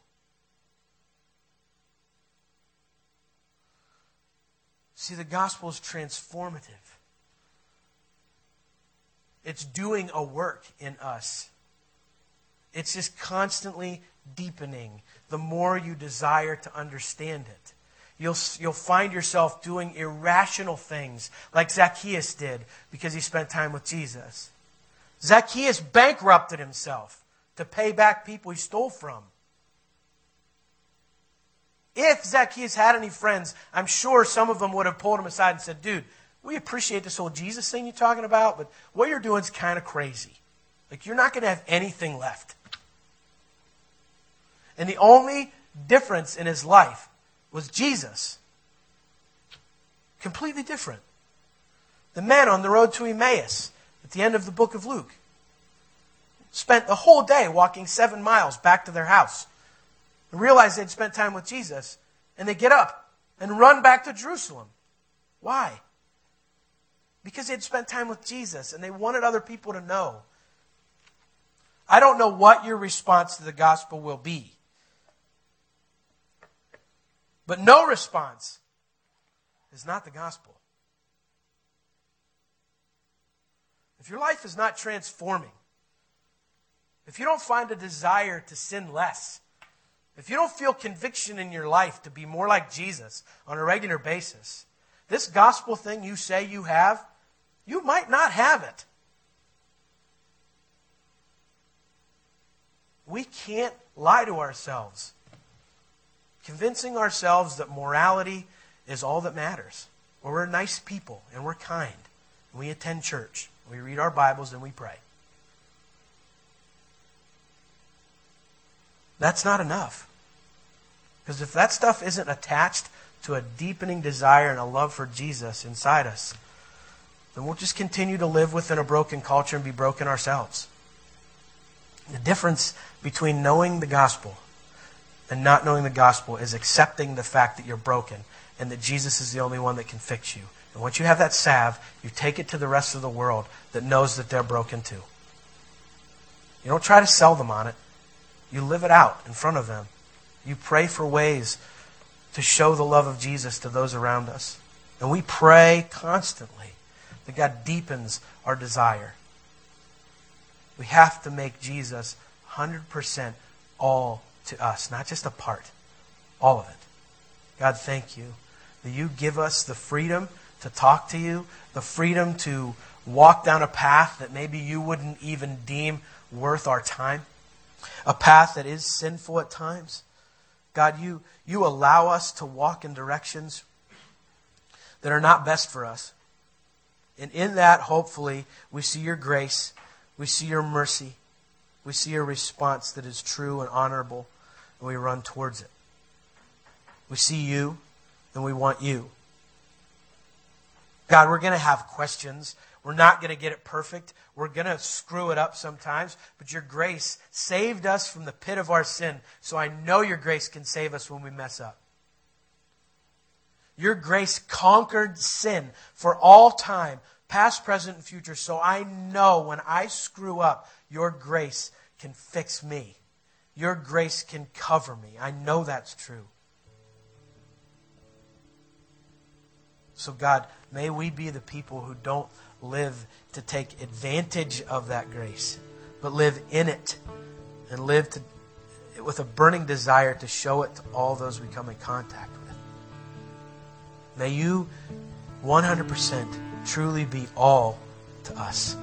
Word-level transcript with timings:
See, 4.97 5.15
the 5.15 5.23
gospel 5.23 5.69
is 5.69 5.79
transformative. 5.79 6.84
It's 9.45 9.65
doing 9.65 10.11
a 10.15 10.23
work 10.23 10.67
in 10.79 10.97
us. 11.01 11.51
It's 12.73 12.95
just 12.95 13.19
constantly 13.19 14.03
deepening 14.37 15.03
the 15.29 15.39
more 15.39 15.77
you 15.77 15.95
desire 15.95 16.57
to 16.57 16.77
understand 16.77 17.45
it. 17.49 17.73
You'll, 18.19 18.37
you'll 18.59 18.73
find 18.73 19.13
yourself 19.13 19.63
doing 19.63 19.95
irrational 19.95 20.77
things 20.77 21.31
like 21.53 21.71
Zacchaeus 21.71 22.35
did 22.35 22.63
because 22.91 23.13
he 23.13 23.21
spent 23.21 23.51
time 23.51 23.73
with 23.73 23.85
Jesus. 23.85 24.51
Zacchaeus 25.21 25.81
bankrupted 25.81 26.59
himself 26.59 27.25
to 27.57 27.65
pay 27.65 27.93
back 27.93 28.25
people 28.25 28.51
he 28.51 28.59
stole 28.59 28.91
from. 28.91 29.25
If 31.97 32.25
Zacchaeus 32.25 32.75
had 32.75 32.97
any 32.97 33.09
friends, 33.09 33.55
I'm 33.73 33.87
sure 33.87 34.25
some 34.25 34.51
of 34.51 34.59
them 34.59 34.73
would 34.73 34.87
have 34.87 34.99
pulled 34.99 35.21
him 35.21 35.27
aside 35.27 35.53
and 35.53 35.61
said, 35.61 35.81
Dude, 35.81 36.05
we 36.45 36.57
appreciate 36.57 37.03
this 37.03 37.17
whole 37.17 37.31
Jesus 37.31 37.71
thing 37.71 37.87
you're 37.87 37.95
talking 37.95 38.25
about, 38.25 38.59
but 38.59 38.71
what 38.93 39.09
you're 39.09 39.19
doing 39.19 39.43
is 39.43 39.51
kind 39.51 39.79
of 39.79 39.85
crazy. 39.85 40.33
Like, 40.91 41.07
you're 41.07 41.17
not 41.17 41.33
going 41.33 41.43
to 41.43 41.49
have 41.49 41.65
anything 41.67 42.19
left. 42.19 42.55
And 44.77 44.89
the 44.89 44.99
only 44.99 45.53
difference 45.89 46.37
in 46.37 46.47
his 46.47 46.65
life 46.65 47.09
was 47.51 47.69
Jesus. 47.69 48.39
Completely 50.21 50.63
different. 50.63 51.01
The 52.13 52.23
men 52.23 52.49
on 52.49 52.63
the 52.63 52.71
road 52.71 52.93
to 52.95 53.07
Emmaus 53.07 53.73
at 54.05 54.11
the 54.11 54.23
end 54.23 54.35
of 54.35 54.45
the 54.45 54.53
book 54.53 54.75
of 54.75 54.85
Luke 54.85 55.15
spent 56.53 56.87
the 56.87 56.95
whole 56.95 57.23
day 57.23 57.49
walking 57.49 57.87
seven 57.87 58.23
miles 58.23 58.57
back 58.59 58.85
to 58.85 58.91
their 58.91 59.07
house 59.07 59.47
and 60.31 60.41
realized 60.41 60.79
they'd 60.79 60.91
spent 60.91 61.15
time 61.15 61.33
with 61.35 61.47
Jesus, 61.47 61.99
and 62.37 62.47
they 62.47 62.55
get 62.55 62.73
up 62.73 63.11
and 63.41 63.59
run 63.59 63.83
back 63.83 64.05
to 64.05 64.13
Jerusalem. 64.13 64.69
Why? 65.41 65.81
Because 67.25 67.49
they'd 67.49 67.63
spent 67.63 67.89
time 67.89 68.09
with 68.09 68.25
Jesus 68.25 68.73
and 68.73 68.85
they 68.85 68.91
wanted 68.91 69.25
other 69.25 69.41
people 69.41 69.73
to 69.73 69.81
know. 69.81 70.23
I 71.89 71.99
don't 71.99 72.19
know 72.19 72.29
what 72.29 72.65
your 72.65 72.77
response 72.77 73.39
to 73.39 73.43
the 73.43 73.53
gospel 73.53 74.01
will 74.01 74.19
be. 74.19 74.53
But 77.47 77.61
no 77.61 77.87
response 77.87 78.59
is 79.73 79.87
not 79.87 80.05
the 80.05 80.11
gospel. 80.11 80.55
If 84.01 84.11
your 84.11 84.21
life 84.21 84.45
is 84.45 84.57
not 84.57 84.77
transforming, 84.77 85.51
if 87.07 87.19
you 87.19 87.25
don't 87.25 87.41
find 87.41 87.71
a 87.71 87.77
desire 87.77 88.41
to 88.47 88.57
sin 88.57 88.93
less, 88.93 89.41
if 90.17 90.31
you 90.31 90.37
don't 90.37 90.53
feel 90.53 90.73
conviction 90.73 91.39
in 91.39 91.53
your 91.53 91.69
life 91.69 92.03
to 92.03 92.11
be 92.11 92.25
more 92.25 92.47
like 92.47 92.73
Jesus 92.73 93.25
on 93.47 93.59
a 93.59 93.65
regular 93.65 93.99
basis, 93.99 94.67
this 95.09 95.27
gospel 95.27 95.77
thing 95.77 96.03
you 96.03 96.17
say 96.17 96.47
you 96.47 96.63
have 96.65 97.05
you 97.67 97.83
might 97.83 98.11
not 98.11 98.33
have 98.33 98.63
it. 98.63 98.85
We 103.07 103.25
can't 103.25 103.75
lie 103.97 104.25
to 104.25 104.37
ourselves, 104.41 105.13
convincing 106.45 106.97
ourselves 106.97 107.57
that 107.57 107.71
morality 107.71 108.47
is 108.89 109.03
all 109.03 109.21
that 109.23 109.35
matters. 109.35 109.87
Or 110.23 110.33
we're 110.33 110.47
nice 110.47 110.79
people 110.79 111.23
and 111.35 111.45
we're 111.45 111.55
kind. 111.55 111.93
And 112.53 112.61
we 112.61 112.71
attend 112.71 113.03
church. 113.03 113.51
We 113.71 113.79
read 113.79 113.99
our 113.99 114.11
Bibles 114.11 114.53
and 114.53 114.63
we 114.63 114.71
pray. 114.71 114.97
That's 119.19 119.45
not 119.45 119.61
enough. 119.61 120.09
Because 121.25 121.41
if 121.41 121.53
that 121.53 121.73
stuff 121.73 122.03
isn't 122.03 122.29
attached 122.29 122.89
to 123.23 123.35
a 123.35 123.43
deepening 123.43 124.01
desire 124.01 124.51
and 124.51 124.59
a 124.59 124.65
love 124.65 124.93
for 124.93 125.07
Jesus 125.07 125.65
inside 125.65 126.07
us, 126.07 126.35
then 127.35 127.45
we'll 127.45 127.55
just 127.55 127.77
continue 127.77 128.19
to 128.19 128.27
live 128.27 128.53
within 128.53 128.79
a 128.79 128.85
broken 128.85 129.21
culture 129.21 129.57
and 129.57 129.65
be 129.65 129.71
broken 129.71 130.07
ourselves. 130.07 130.69
The 132.11 132.19
difference 132.19 132.75
between 133.03 133.43
knowing 133.43 133.81
the 133.81 133.87
gospel 133.87 134.37
and 135.31 135.43
not 135.43 135.65
knowing 135.65 135.85
the 135.85 135.91
gospel 135.91 136.37
is 136.37 136.55
accepting 136.55 137.15
the 137.15 137.23
fact 137.23 137.57
that 137.57 137.67
you're 137.67 137.77
broken 137.77 138.19
and 138.59 138.71
that 138.71 138.81
Jesus 138.81 139.21
is 139.21 139.33
the 139.33 139.41
only 139.41 139.59
one 139.59 139.77
that 139.77 139.89
can 139.89 139.99
fix 139.99 140.37
you. 140.37 140.43
And 140.75 140.83
once 140.83 140.99
you 140.99 141.07
have 141.07 141.19
that 141.19 141.33
salve, 141.33 141.79
you 142.03 142.11
take 142.15 142.39
it 142.39 142.49
to 142.49 142.59
the 142.59 142.69
rest 142.69 142.95
of 142.95 143.03
the 143.03 143.09
world 143.09 143.47
that 143.73 143.83
knows 143.83 144.17
that 144.17 144.29
they're 144.29 144.43
broken 144.43 144.83
too. 144.83 145.03
You 146.63 146.71
don't 146.71 146.83
try 146.83 147.01
to 147.01 147.07
sell 147.07 147.35
them 147.35 147.51
on 147.51 147.67
it. 147.67 147.75
You 148.53 148.63
live 148.63 148.85
it 148.85 148.91
out 148.91 149.21
in 149.27 149.33
front 149.33 149.57
of 149.57 149.67
them. 149.67 149.87
You 150.47 150.57
pray 150.57 150.87
for 150.87 151.07
ways 151.07 151.59
to 152.35 152.43
show 152.43 152.75
the 152.75 152.85
love 152.85 153.07
of 153.07 153.19
Jesus 153.19 153.59
to 153.61 153.69
those 153.69 153.95
around 153.95 154.29
us. 154.29 154.59
And 155.01 155.11
we 155.11 155.23
pray 155.23 155.87
constantly 155.91 156.74
that 157.27 157.37
God 157.37 157.65
deepens 157.65 158.21
our 158.45 158.57
desire. 158.57 159.15
We 160.79 160.87
have 160.87 161.23
to 161.23 161.31
make 161.31 161.61
Jesus 161.61 162.17
100% 162.53 163.33
all 163.79 164.23
to 164.47 164.65
us, 164.65 164.91
not 164.91 165.07
just 165.07 165.27
a 165.27 165.31
part. 165.31 165.71
All 166.41 166.61
of 166.61 166.69
it. 166.69 166.77
God, 167.59 167.77
thank 167.79 168.17
you 168.17 168.35
that 168.83 168.91
you 168.91 169.09
give 169.17 169.39
us 169.39 169.63
the 169.63 169.75
freedom 169.75 170.29
to 170.61 170.71
talk 170.71 171.09
to 171.11 171.19
you, 171.19 171.47
the 171.73 171.81
freedom 171.81 172.35
to 172.35 172.75
walk 173.07 173.45
down 173.45 173.63
a 173.63 173.67
path 173.67 174.19
that 174.19 174.33
maybe 174.33 174.59
you 174.59 174.81
wouldn't 174.81 175.23
even 175.23 175.59
deem 175.67 176.01
worth 176.33 176.67
our 176.67 176.81
time, 176.81 177.23
a 178.07 178.15
path 178.15 178.55
that 178.55 178.67
is 178.67 178.99
sinful 178.99 179.41
at 179.41 179.51
times. 179.51 180.03
God, 180.73 181.01
you, 181.01 181.23
you 181.47 181.65
allow 181.65 182.09
us 182.09 182.33
to 182.33 182.45
walk 182.45 182.85
in 182.85 182.95
directions 182.95 183.65
that 185.03 185.13
are 185.13 185.21
not 185.21 185.45
best 185.45 185.71
for 185.71 185.85
us. 185.85 186.13
And 187.19 187.31
in 187.33 187.55
that, 187.55 187.81
hopefully, 187.81 188.45
we 188.73 188.83
see 188.83 189.01
your 189.01 189.17
grace, 189.17 189.73
we 190.19 190.27
see 190.27 190.47
your 190.47 190.63
mercy, 190.63 191.13
we 191.85 191.93
see 191.93 192.15
a 192.15 192.23
response 192.23 192.91
that 192.93 193.05
is 193.05 193.23
true 193.23 193.61
and 193.61 193.71
honorable, 193.71 194.27
and 194.81 194.89
we 194.89 194.97
run 194.97 195.23
towards 195.23 195.61
it. 195.63 195.71
We 197.09 197.17
see 197.17 197.37
you, 197.37 197.79
and 198.35 198.43
we 198.43 198.53
want 198.53 198.83
you. 198.83 199.11
God, 201.09 201.29
we're 201.29 201.39
going 201.39 201.53
to 201.53 201.59
have 201.59 201.87
questions. 201.87 202.57
We're 202.83 202.95
not 202.95 203.21
going 203.21 203.31
to 203.35 203.41
get 203.41 203.53
it 203.53 203.65
perfect. 203.65 204.15
We're 204.35 204.49
going 204.49 204.67
to 204.67 204.79
screw 204.79 205.31
it 205.31 205.39
up 205.39 205.55
sometimes. 205.55 206.17
But 206.39 206.53
your 206.53 206.63
grace 206.63 207.19
saved 207.31 207.87
us 207.87 208.11
from 208.11 208.25
the 208.25 208.33
pit 208.33 208.59
of 208.59 208.71
our 208.71 208.85
sin. 208.85 209.21
So 209.41 209.57
I 209.57 209.69
know 209.69 210.01
your 210.01 210.17
grace 210.17 210.49
can 210.49 210.65
save 210.65 210.95
us 210.95 211.11
when 211.11 211.23
we 211.23 211.31
mess 211.31 211.61
up. 211.61 211.79
Your 213.77 213.95
grace 213.95 214.39
conquered 214.39 215.19
sin 215.19 215.71
for 215.95 216.17
all 216.17 216.51
time, 216.51 217.01
past, 217.29 217.65
present, 217.65 217.97
and 217.97 218.05
future. 218.05 218.35
So 218.35 218.61
I 218.61 218.85
know 218.85 219.43
when 219.43 219.61
I 219.67 219.89
screw 219.89 220.41
up, 220.41 220.71
your 220.89 221.11
grace 221.11 221.73
can 221.99 222.13
fix 222.13 222.63
me. 222.63 222.97
Your 223.57 223.75
grace 223.75 224.23
can 224.23 224.47
cover 224.55 224.97
me. 224.97 225.17
I 225.21 225.31
know 225.31 225.65
that's 225.65 225.95
true. 225.95 226.27
So, 229.95 230.13
God, 230.13 230.47
may 230.73 230.91
we 230.91 231.11
be 231.11 231.31
the 231.31 231.41
people 231.41 231.81
who 231.81 231.95
don't 231.95 232.29
live 232.61 233.07
to 233.33 233.43
take 233.43 233.81
advantage 233.81 234.63
of 234.63 234.89
that 234.89 235.11
grace, 235.11 235.59
but 236.03 236.13
live 236.13 236.41
in 236.51 236.69
it 236.69 236.99
and 237.71 237.81
live 237.81 238.11
to, 238.11 238.21
with 239.03 239.21
a 239.21 239.25
burning 239.25 239.67
desire 239.67 240.15
to 240.15 240.27
show 240.27 240.63
it 240.63 240.75
to 240.75 240.83
all 240.93 241.15
those 241.15 241.41
we 241.41 241.47
come 241.49 241.69
in 241.69 241.77
contact 241.77 242.33
with. 242.33 242.44
May 244.17 244.31
you 244.31 244.69
100% 245.45 246.27
truly 246.67 247.05
be 247.05 247.27
all 247.37 247.79
to 248.25 248.39
us. 248.39 248.77